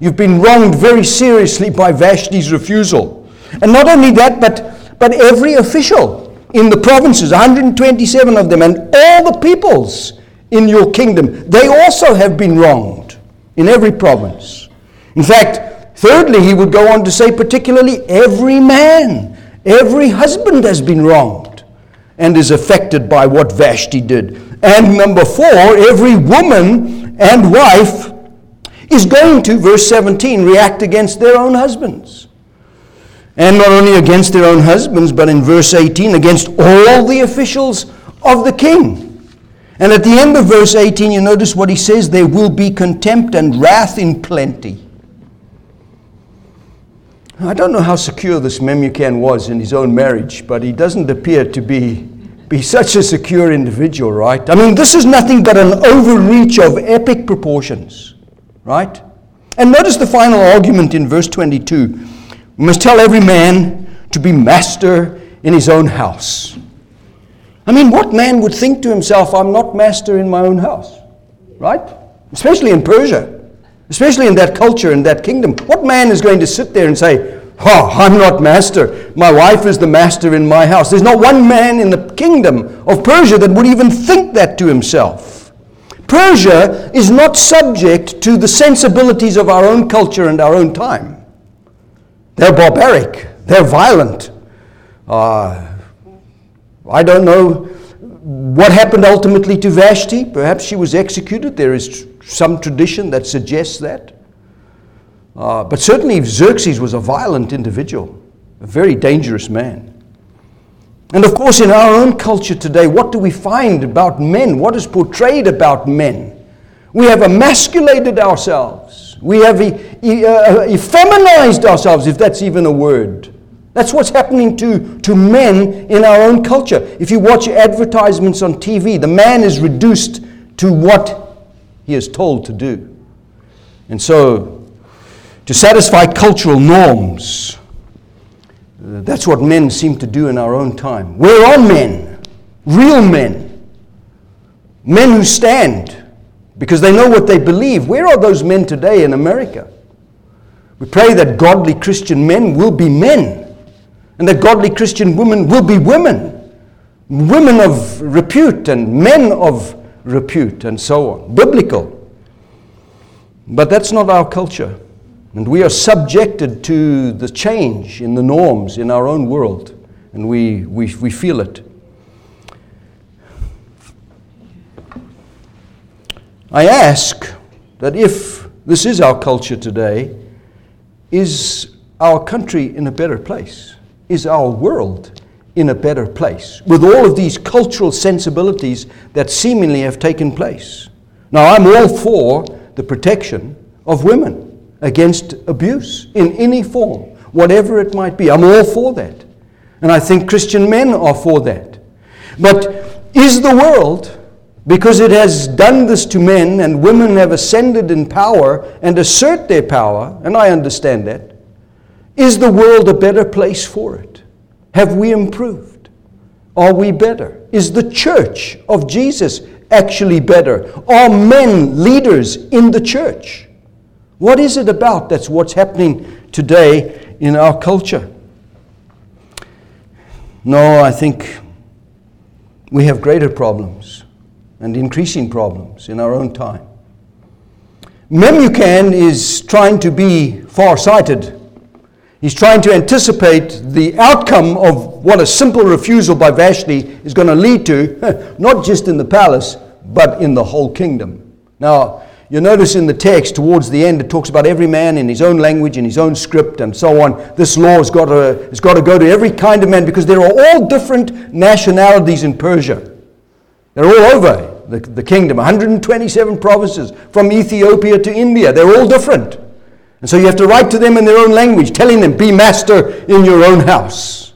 You've 0.00 0.16
been 0.16 0.40
wronged 0.40 0.74
very 0.74 1.04
seriously 1.04 1.70
by 1.70 1.92
Vashti's 1.92 2.52
refusal. 2.52 3.28
And 3.62 3.72
not 3.72 3.88
only 3.88 4.10
that, 4.12 4.40
but, 4.40 4.98
but 4.98 5.12
every 5.12 5.54
official 5.54 6.24
in 6.54 6.70
the 6.70 6.76
provinces, 6.76 7.32
127 7.32 8.36
of 8.36 8.48
them, 8.48 8.62
and 8.62 8.78
all 8.94 9.32
the 9.32 9.38
peoples 9.40 10.14
in 10.50 10.68
your 10.68 10.90
kingdom, 10.92 11.48
they 11.50 11.66
also 11.66 12.14
have 12.14 12.36
been 12.36 12.58
wronged 12.58 13.18
in 13.56 13.68
every 13.68 13.92
province. 13.92 14.68
In 15.16 15.22
fact, 15.22 15.98
thirdly, 15.98 16.40
he 16.42 16.54
would 16.54 16.72
go 16.72 16.92
on 16.92 17.04
to 17.04 17.10
say, 17.10 17.30
particularly, 17.30 18.02
every 18.08 18.60
man, 18.60 19.36
every 19.64 20.08
husband 20.08 20.64
has 20.64 20.80
been 20.80 21.04
wronged 21.04 21.64
and 22.18 22.36
is 22.36 22.50
affected 22.50 23.08
by 23.08 23.26
what 23.26 23.52
Vashti 23.52 24.00
did. 24.00 24.36
And 24.62 24.96
number 24.96 25.24
four, 25.24 25.44
every 25.44 26.16
woman 26.16 27.20
and 27.20 27.52
wife 27.52 28.13
is 28.90 29.06
going 29.06 29.42
to, 29.44 29.58
verse 29.58 29.88
17, 29.88 30.44
react 30.44 30.82
against 30.82 31.20
their 31.20 31.36
own 31.36 31.54
husbands. 31.54 32.28
And 33.36 33.58
not 33.58 33.68
only 33.68 33.94
against 33.94 34.32
their 34.32 34.44
own 34.44 34.60
husbands, 34.60 35.12
but 35.12 35.28
in 35.28 35.42
verse 35.42 35.74
18, 35.74 36.14
against 36.14 36.48
all 36.58 37.06
the 37.06 37.20
officials 37.24 37.90
of 38.22 38.44
the 38.44 38.52
king. 38.52 39.28
And 39.80 39.92
at 39.92 40.04
the 40.04 40.10
end 40.10 40.36
of 40.36 40.46
verse 40.46 40.74
18, 40.74 41.10
you 41.10 41.20
notice 41.20 41.56
what 41.56 41.68
he 41.68 41.76
says 41.76 42.08
there 42.08 42.26
will 42.26 42.50
be 42.50 42.70
contempt 42.70 43.34
and 43.34 43.60
wrath 43.60 43.98
in 43.98 44.22
plenty. 44.22 44.84
I 47.40 47.52
don't 47.52 47.72
know 47.72 47.80
how 47.80 47.96
secure 47.96 48.38
this 48.38 48.60
Memucan 48.60 49.18
was 49.18 49.48
in 49.48 49.58
his 49.58 49.72
own 49.72 49.92
marriage, 49.92 50.46
but 50.46 50.62
he 50.62 50.70
doesn't 50.70 51.10
appear 51.10 51.44
to 51.50 51.60
be, 51.60 52.04
be 52.48 52.62
such 52.62 52.94
a 52.94 53.02
secure 53.02 53.52
individual, 53.52 54.12
right? 54.12 54.48
I 54.48 54.54
mean, 54.54 54.76
this 54.76 54.94
is 54.94 55.04
nothing 55.04 55.42
but 55.42 55.56
an 55.56 55.72
overreach 55.84 56.60
of 56.60 56.78
epic 56.78 57.26
proportions, 57.26 58.13
right? 58.64 59.02
And 59.56 59.70
notice 59.70 59.96
the 59.96 60.06
final 60.06 60.40
argument 60.40 60.94
in 60.94 61.08
verse 61.08 61.28
22 61.28 62.08
we 62.56 62.66
must 62.66 62.80
tell 62.80 63.00
every 63.00 63.20
man 63.20 63.96
to 64.12 64.20
be 64.20 64.30
master 64.30 65.20
in 65.42 65.52
his 65.52 65.68
own 65.68 65.86
house. 65.86 66.56
I 67.66 67.72
mean, 67.72 67.90
what 67.90 68.12
man 68.12 68.40
would 68.40 68.54
think 68.54 68.82
to 68.82 68.90
himself, 68.90 69.34
I'm 69.34 69.50
not 69.50 69.74
master 69.74 70.18
in 70.18 70.28
my 70.28 70.40
own 70.40 70.58
house? 70.58 70.98
Right? 71.58 71.82
Especially 72.32 72.70
in 72.70 72.82
Persia, 72.82 73.40
especially 73.88 74.28
in 74.28 74.34
that 74.36 74.54
culture, 74.54 74.92
in 74.92 75.02
that 75.02 75.24
kingdom. 75.24 75.56
What 75.66 75.84
man 75.84 76.10
is 76.12 76.20
going 76.20 76.38
to 76.40 76.46
sit 76.46 76.72
there 76.72 76.86
and 76.86 76.96
say, 76.96 77.40
Oh, 77.60 77.88
I'm 77.92 78.18
not 78.18 78.42
master. 78.42 79.12
My 79.14 79.30
wife 79.30 79.64
is 79.64 79.78
the 79.78 79.86
master 79.86 80.34
in 80.34 80.46
my 80.46 80.66
house. 80.66 80.90
There's 80.90 81.02
not 81.02 81.18
one 81.20 81.46
man 81.46 81.78
in 81.78 81.88
the 81.88 82.12
kingdom 82.14 82.82
of 82.88 83.04
Persia 83.04 83.38
that 83.38 83.50
would 83.50 83.66
even 83.66 83.90
think 83.90 84.34
that 84.34 84.58
to 84.58 84.66
himself. 84.66 85.33
Persia 86.14 86.92
is 86.94 87.10
not 87.10 87.36
subject 87.36 88.20
to 88.22 88.36
the 88.36 88.46
sensibilities 88.46 89.36
of 89.36 89.48
our 89.48 89.64
own 89.64 89.88
culture 89.88 90.28
and 90.28 90.40
our 90.40 90.54
own 90.54 90.72
time. 90.72 91.26
They're 92.36 92.52
barbaric, 92.52 93.26
they're 93.46 93.64
violent. 93.64 94.30
Uh, 95.08 95.74
I 96.88 97.02
don't 97.02 97.24
know 97.24 97.64
what 98.22 98.70
happened 98.70 99.04
ultimately 99.04 99.56
to 99.58 99.70
Vashti. 99.70 100.24
Perhaps 100.24 100.62
she 100.62 100.76
was 100.76 100.94
executed. 100.94 101.56
There 101.56 101.74
is 101.74 102.06
some 102.22 102.60
tradition 102.60 103.10
that 103.10 103.26
suggests 103.26 103.78
that. 103.78 104.14
Uh, 105.34 105.64
but 105.64 105.80
certainly 105.80 106.20
Xerxes 106.20 106.78
was 106.78 106.94
a 106.94 107.00
violent 107.00 107.52
individual, 107.52 108.22
a 108.60 108.68
very 108.68 108.94
dangerous 108.94 109.48
man. 109.48 109.93
And 111.12 111.24
of 111.24 111.34
course, 111.34 111.60
in 111.60 111.70
our 111.70 111.94
own 111.94 112.16
culture 112.16 112.54
today, 112.54 112.86
what 112.86 113.12
do 113.12 113.18
we 113.18 113.30
find 113.30 113.84
about 113.84 114.20
men? 114.20 114.58
What 114.58 114.74
is 114.74 114.86
portrayed 114.86 115.46
about 115.46 115.86
men? 115.86 116.44
We 116.92 117.06
have 117.06 117.22
emasculated 117.22 118.18
ourselves. 118.18 119.16
We 119.20 119.38
have 119.38 119.60
e- 119.60 119.74
e- 120.02 120.24
uh, 120.24 120.66
effeminized 120.66 121.64
ourselves, 121.64 122.06
if 122.06 122.16
that's 122.16 122.42
even 122.42 122.66
a 122.66 122.72
word. 122.72 123.34
That's 123.74 123.92
what's 123.92 124.10
happening 124.10 124.56
to, 124.58 124.98
to 125.00 125.16
men 125.16 125.90
in 125.90 126.04
our 126.04 126.22
own 126.22 126.44
culture. 126.44 126.80
If 127.00 127.10
you 127.10 127.18
watch 127.18 127.48
advertisements 127.48 128.42
on 128.42 128.54
TV, 128.54 129.00
the 129.00 129.08
man 129.08 129.42
is 129.42 129.58
reduced 129.58 130.22
to 130.58 130.72
what 130.72 131.36
he 131.84 131.94
is 131.94 132.08
told 132.08 132.46
to 132.46 132.52
do. 132.52 132.96
And 133.88 134.00
so, 134.00 134.64
to 135.46 135.52
satisfy 135.54 136.06
cultural 136.06 136.60
norms, 136.60 137.58
that's 138.86 139.26
what 139.26 139.40
men 139.40 139.70
seem 139.70 139.98
to 139.98 140.06
do 140.06 140.28
in 140.28 140.36
our 140.36 140.54
own 140.54 140.76
time. 140.76 141.16
Where 141.16 141.46
are 141.46 141.58
men? 141.58 142.20
Real 142.66 143.00
men. 143.00 143.66
Men 144.84 145.10
who 145.12 145.24
stand 145.24 146.04
because 146.58 146.82
they 146.82 146.92
know 146.92 147.08
what 147.08 147.26
they 147.26 147.38
believe. 147.38 147.88
Where 147.88 148.06
are 148.06 148.18
those 148.18 148.42
men 148.42 148.66
today 148.66 149.04
in 149.04 149.14
America? 149.14 149.70
We 150.78 150.86
pray 150.86 151.14
that 151.14 151.38
godly 151.38 151.74
Christian 151.74 152.26
men 152.26 152.54
will 152.54 152.70
be 152.70 152.88
men 152.88 153.56
and 154.18 154.28
that 154.28 154.42
godly 154.42 154.68
Christian 154.68 155.16
women 155.16 155.48
will 155.48 155.62
be 155.62 155.78
women, 155.78 156.52
women 157.08 157.60
of 157.60 158.00
repute 158.02 158.68
and 158.68 158.92
men 158.92 159.32
of 159.32 159.74
repute, 160.04 160.64
and 160.64 160.78
so 160.78 161.10
on. 161.10 161.34
Biblical. 161.34 161.90
But 163.46 163.70
that's 163.70 163.92
not 163.92 164.10
our 164.10 164.28
culture. 164.28 164.78
And 165.34 165.46
we 165.48 165.62
are 165.62 165.68
subjected 165.68 166.62
to 166.64 167.12
the 167.12 167.28
change 167.28 168.00
in 168.00 168.14
the 168.14 168.22
norms 168.22 168.78
in 168.78 168.90
our 168.90 169.06
own 169.06 169.26
world, 169.26 169.76
and 170.12 170.28
we, 170.28 170.64
we, 170.66 170.94
we 170.96 171.10
feel 171.10 171.40
it. 171.40 171.68
I 176.52 176.66
ask 176.66 177.34
that 177.78 177.96
if 177.96 178.48
this 178.64 178.86
is 178.86 179.00
our 179.00 179.18
culture 179.18 179.56
today, 179.56 180.16
is 181.10 181.74
our 182.00 182.22
country 182.22 182.76
in 182.76 182.86
a 182.86 182.92
better 182.92 183.18
place? 183.18 183.74
is 184.08 184.26
our 184.26 184.50
world 184.50 185.20
in 185.56 185.70
a 185.70 185.74
better 185.74 186.06
place 186.06 186.60
with 186.66 186.84
all 186.84 187.06
of 187.06 187.16
these 187.16 187.38
cultural 187.38 187.92
sensibilities 187.92 188.86
that 189.12 189.30
seemingly 189.30 189.80
have 189.80 189.98
taken 189.98 190.34
place. 190.34 190.88
Now, 191.30 191.54
I'm 191.54 191.66
all 191.66 191.88
for 191.88 192.44
the 192.74 192.82
protection 192.82 193.56
of 193.86 194.04
women 194.04 194.43
against 194.84 195.32
abuse 195.46 196.08
in 196.14 196.32
any 196.32 196.62
form, 196.62 197.00
whatever 197.32 197.80
it 197.80 197.94
might 197.94 198.16
be. 198.16 198.30
I'm 198.30 198.44
all 198.44 198.62
for 198.64 198.92
that. 198.94 199.24
And 199.80 199.90
I 199.90 199.98
think 199.98 200.28
Christian 200.28 200.68
men 200.70 200.90
are 200.90 201.14
for 201.14 201.40
that. 201.40 201.78
But 202.38 203.00
is 203.14 203.40
the 203.40 203.56
world, 203.56 204.18
because 204.66 205.00
it 205.00 205.10
has 205.10 205.48
done 205.48 205.86
this 205.86 206.04
to 206.06 206.18
men 206.18 206.60
and 206.60 206.82
women 206.82 207.16
have 207.16 207.32
ascended 207.32 207.90
in 207.90 208.08
power 208.08 208.78
and 208.82 208.98
assert 208.98 209.48
their 209.48 209.62
power, 209.62 210.20
and 210.22 210.36
I 210.36 210.50
understand 210.50 211.06
that, 211.06 211.36
is 212.16 212.38
the 212.38 212.52
world 212.52 212.88
a 212.88 212.94
better 212.94 213.24
place 213.24 213.66
for 213.66 213.96
it? 213.96 214.22
Have 214.74 214.96
we 214.96 215.12
improved? 215.12 215.88
Are 216.56 216.74
we 216.74 216.92
better? 216.92 217.48
Is 217.52 217.72
the 217.72 217.90
church 217.90 218.58
of 218.68 218.86
Jesus 218.86 219.40
actually 219.70 220.20
better? 220.20 220.72
Are 220.88 221.08
men 221.08 221.82
leaders 221.82 222.36
in 222.36 222.70
the 222.70 222.80
church? 222.80 223.48
What 224.18 224.38
is 224.38 224.56
it 224.56 224.68
about 224.68 225.08
that's 225.08 225.28
what's 225.28 225.52
happening 225.52 226.30
today 226.30 227.16
in 227.20 227.36
our 227.36 227.58
culture? 227.58 228.10
No, 230.44 230.82
I 230.82 230.90
think 230.90 231.38
we 232.70 232.84
have 232.84 233.00
greater 233.00 233.28
problems 233.28 234.04
and 234.60 234.76
increasing 234.76 235.30
problems 235.30 235.88
in 235.88 236.00
our 236.00 236.12
own 236.14 236.32
time. 236.32 236.66
Memucan 238.10 238.92
is 238.92 239.40
trying 239.42 239.78
to 239.80 239.90
be 239.90 240.42
far 240.42 240.76
sighted 240.76 241.40
He's 242.24 242.32
trying 242.32 242.62
to 242.62 242.72
anticipate 242.72 243.60
the 243.62 243.98
outcome 243.98 244.56
of 244.56 245.04
what 245.04 245.20
a 245.20 245.26
simple 245.26 245.62
refusal 245.62 246.14
by 246.14 246.30
Vashti 246.30 246.78
is 247.04 247.12
going 247.12 247.28
to 247.28 247.34
lead 247.34 247.66
to, 247.66 248.34
not 248.38 248.64
just 248.64 248.88
in 248.88 248.96
the 248.96 249.04
palace, 249.04 249.58
but 249.84 250.22
in 250.22 250.32
the 250.32 250.42
whole 250.42 250.72
kingdom. 250.72 251.36
Now, 251.60 252.02
you 252.30 252.40
notice 252.40 252.74
in 252.74 252.86
the 252.86 252.94
text 252.94 253.34
towards 253.36 253.68
the 253.68 253.84
end, 253.84 254.00
it 254.00 254.08
talks 254.08 254.30
about 254.30 254.46
every 254.46 254.66
man 254.66 254.96
in 254.96 255.08
his 255.08 255.20
own 255.20 255.38
language, 255.38 255.76
in 255.76 255.84
his 255.84 255.98
own 255.98 256.14
script, 256.14 256.60
and 256.60 256.74
so 256.74 257.02
on. 257.02 257.34
This 257.36 257.56
law 257.58 257.76
has 257.76 257.90
got 257.90 258.06
to, 258.06 258.46
has 258.48 258.60
got 258.60 258.74
to 258.74 258.82
go 258.82 258.98
to 258.98 259.06
every 259.06 259.30
kind 259.30 259.62
of 259.62 259.68
man 259.68 259.84
because 259.84 260.06
there 260.06 260.20
are 260.20 260.32
all 260.32 260.66
different 260.66 261.32
nationalities 261.34 262.22
in 262.22 262.36
Persia. 262.36 262.92
They're 263.74 263.84
all 263.84 264.16
over 264.16 264.62
the, 264.68 264.80
the 264.80 265.02
kingdom 265.02 265.36
127 265.36 266.38
provinces, 266.38 266.92
from 267.12 267.30
Ethiopia 267.30 267.98
to 267.98 268.12
India. 268.12 268.52
They're 268.52 268.78
all 268.78 268.88
different. 268.88 269.38
And 270.00 270.08
so 270.08 270.16
you 270.16 270.26
have 270.26 270.36
to 270.36 270.46
write 270.46 270.70
to 270.70 270.78
them 270.78 270.96
in 270.96 271.04
their 271.04 271.18
own 271.18 271.32
language, 271.32 271.72
telling 271.72 272.00
them, 272.00 272.16
be 272.16 272.32
master 272.32 273.04
in 273.04 273.24
your 273.24 273.44
own 273.44 273.60
house. 273.60 274.32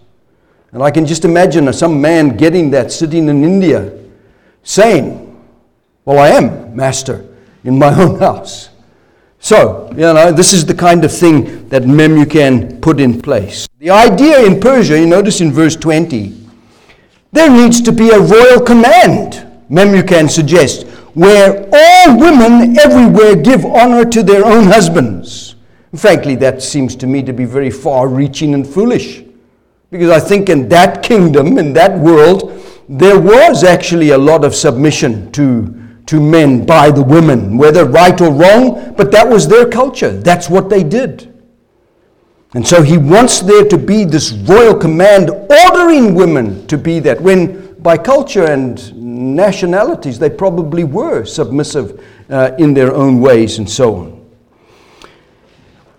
And 0.72 0.82
I 0.82 0.90
can 0.90 1.06
just 1.06 1.24
imagine 1.24 1.72
some 1.72 2.00
man 2.00 2.36
getting 2.36 2.70
that 2.70 2.92
sitting 2.92 3.28
in 3.28 3.42
India 3.42 3.98
saying, 4.62 5.42
Well, 6.04 6.18
I 6.18 6.28
am 6.28 6.76
master 6.76 7.27
in 7.68 7.78
my 7.78 7.94
own 8.02 8.18
house. 8.18 8.70
So, 9.38 9.88
you 9.92 9.98
know, 9.98 10.32
this 10.32 10.52
is 10.52 10.66
the 10.66 10.74
kind 10.74 11.04
of 11.04 11.12
thing 11.12 11.68
that 11.68 11.82
Memucan 11.82 12.80
put 12.80 12.98
in 12.98 13.22
place. 13.22 13.68
The 13.78 13.90
idea 13.90 14.44
in 14.44 14.58
Persia, 14.58 14.98
you 14.98 15.06
notice 15.06 15.40
in 15.40 15.52
verse 15.52 15.76
20, 15.76 16.34
there 17.30 17.50
needs 17.50 17.80
to 17.82 17.92
be 17.92 18.08
a 18.08 18.18
royal 18.18 18.60
command, 18.60 19.46
Memucan 19.70 20.28
suggests, 20.28 20.82
where 21.14 21.68
all 21.72 22.18
women 22.18 22.76
everywhere 22.78 23.36
give 23.36 23.64
honor 23.64 24.04
to 24.06 24.22
their 24.22 24.44
own 24.44 24.64
husbands. 24.64 25.54
Frankly, 25.94 26.34
that 26.36 26.62
seems 26.62 26.96
to 26.96 27.06
me 27.06 27.22
to 27.22 27.32
be 27.32 27.44
very 27.44 27.70
far 27.70 28.08
reaching 28.08 28.54
and 28.54 28.66
foolish. 28.66 29.22
Because 29.90 30.10
I 30.10 30.20
think 30.20 30.48
in 30.48 30.68
that 30.70 31.02
kingdom, 31.02 31.58
in 31.58 31.72
that 31.74 31.98
world, 31.98 32.60
there 32.88 33.18
was 33.18 33.62
actually 33.62 34.10
a 34.10 34.18
lot 34.18 34.44
of 34.44 34.54
submission 34.54 35.30
to, 35.32 35.77
to 36.08 36.20
men 36.20 36.64
by 36.64 36.90
the 36.90 37.02
women, 37.02 37.58
whether 37.58 37.84
right 37.84 38.18
or 38.22 38.32
wrong, 38.32 38.94
but 38.96 39.12
that 39.12 39.28
was 39.28 39.46
their 39.46 39.68
culture. 39.68 40.10
That's 40.10 40.48
what 40.48 40.70
they 40.70 40.82
did. 40.82 41.34
And 42.54 42.66
so 42.66 42.82
he 42.82 42.96
wants 42.96 43.40
there 43.40 43.64
to 43.68 43.76
be 43.76 44.04
this 44.04 44.32
royal 44.32 44.74
command 44.74 45.28
ordering 45.30 46.14
women 46.14 46.66
to 46.68 46.78
be 46.78 46.98
that, 47.00 47.20
when 47.20 47.74
by 47.82 47.98
culture 47.98 48.44
and 48.46 49.36
nationalities 49.36 50.18
they 50.18 50.30
probably 50.30 50.82
were 50.82 51.26
submissive 51.26 52.02
uh, 52.30 52.52
in 52.58 52.72
their 52.72 52.94
own 52.94 53.20
ways 53.20 53.58
and 53.58 53.68
so 53.68 53.96
on. 53.96 54.26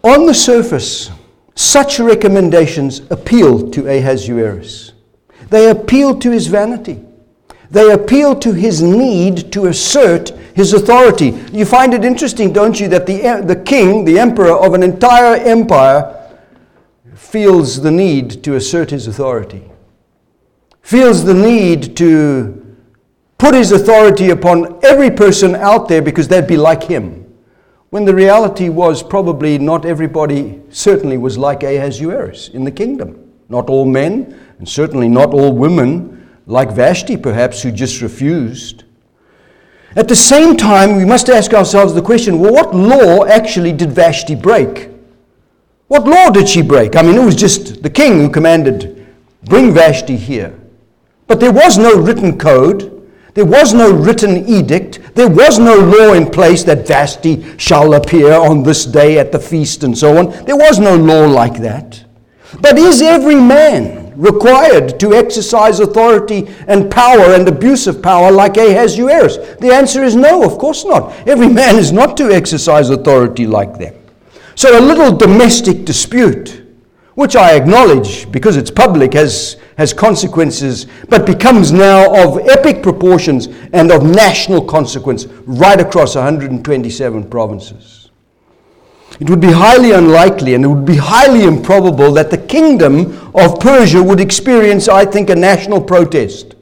On 0.03 0.25
the 0.25 0.33
surface, 0.33 1.11
such 1.53 1.99
recommendations 1.99 3.01
appeal 3.11 3.69
to 3.69 3.87
Ahasuerus. 3.87 4.93
They 5.51 5.69
appeal 5.69 6.17
to 6.17 6.31
his 6.31 6.47
vanity. 6.47 7.05
They 7.71 7.91
appeal 7.91 8.35
to 8.37 8.53
his 8.53 8.81
need 8.81 9.51
to 9.53 9.67
assert 9.67 10.29
his 10.55 10.73
authority. 10.73 11.39
You 11.51 11.65
find 11.65 11.93
it 11.93 12.03
interesting, 12.03 12.51
don't 12.51 12.79
you, 12.79 12.87
that 12.87 13.05
the, 13.05 13.43
the 13.45 13.55
king, 13.55 14.05
the 14.05 14.19
emperor 14.19 14.53
of 14.53 14.73
an 14.73 14.83
entire 14.83 15.35
empire, 15.35 16.15
feels 17.13 17.81
the 17.81 17.91
need 17.91 18.43
to 18.43 18.55
assert 18.55 18.89
his 18.89 19.05
authority, 19.05 19.69
feels 20.81 21.23
the 21.23 21.33
need 21.33 21.95
to 21.97 22.75
put 23.37 23.53
his 23.53 23.71
authority 23.71 24.31
upon 24.31 24.79
every 24.83 25.11
person 25.11 25.55
out 25.55 25.87
there 25.87 26.01
because 26.01 26.27
they'd 26.27 26.47
be 26.47 26.57
like 26.57 26.83
him. 26.83 27.25
When 27.91 28.05
the 28.05 28.13
reality 28.13 28.69
was 28.69 29.01
probably 29.01 29.57
not 29.57 29.85
everybody 29.85 30.61
certainly 30.69 31.17
was 31.17 31.37
like 31.37 31.63
Ahasuerus 31.63 32.49
in 32.49 32.63
the 32.63 32.71
kingdom. 32.71 33.31
Not 33.47 33.69
all 33.69 33.85
men, 33.85 34.39
and 34.59 34.67
certainly 34.67 35.07
not 35.07 35.33
all 35.33 35.51
women, 35.53 36.18
like 36.49 36.71
Vashti 36.71 37.15
perhaps, 37.15 37.61
who 37.61 37.71
just 37.71 38.01
refused. 38.01 38.83
At 39.95 40.07
the 40.07 40.15
same 40.15 40.57
time, 40.57 40.97
we 40.97 41.05
must 41.05 41.29
ask 41.29 41.53
ourselves 41.53 41.93
the 41.93 42.01
question 42.01 42.39
well, 42.39 42.51
what 42.51 42.75
law 42.75 43.25
actually 43.25 43.71
did 43.71 43.91
Vashti 43.91 44.33
break? 44.33 44.89
What 45.87 46.07
law 46.07 46.29
did 46.31 46.49
she 46.49 46.63
break? 46.63 46.95
I 46.95 47.03
mean, 47.03 47.15
it 47.15 47.23
was 47.23 47.35
just 47.35 47.83
the 47.83 47.89
king 47.89 48.19
who 48.19 48.29
commanded, 48.29 49.07
bring 49.45 49.73
Vashti 49.73 50.15
here. 50.15 50.59
But 51.27 51.39
there 51.39 51.51
was 51.51 51.77
no 51.77 51.95
written 51.95 52.37
code. 52.37 52.95
There 53.35 53.45
was 53.45 53.73
no 53.73 53.91
written 53.91 54.47
edict. 54.47 54.99
There 55.13 55.29
was 55.29 55.59
no 55.59 55.75
law 55.75 56.13
in 56.13 56.31
place 56.31 56.63
that 56.63 56.87
Vashti 56.87 57.57
shall 57.57 57.93
appear 57.93 58.33
on 58.33 58.63
this 58.63 58.85
day 58.85 59.19
at 59.19 59.31
the 59.31 59.39
feast 59.39 59.83
and 59.83 59.95
so 59.95 60.17
on. 60.17 60.31
There 60.45 60.57
was 60.57 60.79
no 60.79 60.95
law 60.95 61.27
like 61.27 61.59
that. 61.61 62.03
But 62.59 62.79
is 62.79 63.03
every 63.03 63.35
man 63.35 63.98
required 64.19 64.99
to 64.99 65.13
exercise 65.13 65.79
authority 65.79 66.47
and 66.67 66.91
power 66.91 67.33
and 67.33 67.47
abuse 67.47 67.87
of 67.87 68.01
power 68.01 68.31
like 68.31 68.57
Ahasuerus? 68.57 69.37
The 69.59 69.71
answer 69.73 70.03
is 70.03 70.15
no, 70.15 70.43
of 70.43 70.57
course 70.57 70.83
not. 70.83 71.11
Every 71.27 71.47
man 71.47 71.77
is 71.77 71.91
not 71.91 72.17
to 72.17 72.29
exercise 72.29 72.89
authority 72.89 73.47
like 73.47 73.79
them. 73.79 73.95
So 74.55 74.77
a 74.77 74.81
little 74.81 75.15
domestic 75.15 75.85
dispute, 75.85 76.63
which 77.15 77.37
I 77.37 77.55
acknowledge 77.55 78.29
because 78.29 78.57
it's 78.57 78.69
public, 78.69 79.13
has, 79.13 79.55
has 79.77 79.93
consequences, 79.93 80.85
but 81.07 81.25
becomes 81.25 81.71
now 81.71 82.13
of 82.25 82.39
epic 82.49 82.83
proportions 82.83 83.47
and 83.71 83.89
of 83.89 84.03
national 84.03 84.65
consequence 84.65 85.27
right 85.45 85.79
across 85.79 86.15
127 86.15 87.29
provinces. 87.29 87.98
It 89.19 89.29
would 89.29 89.41
be 89.41 89.51
highly 89.51 89.91
unlikely 89.91 90.53
and 90.53 90.63
it 90.63 90.67
would 90.67 90.85
be 90.85 90.95
highly 90.95 91.43
improbable 91.43 92.11
that 92.13 92.31
the 92.31 92.37
kingdom 92.37 93.17
of 93.35 93.59
Persia 93.59 94.01
would 94.01 94.21
experience, 94.21 94.87
I 94.87 95.05
think, 95.05 95.29
a 95.29 95.35
national 95.35 95.81
protest. 95.81 96.55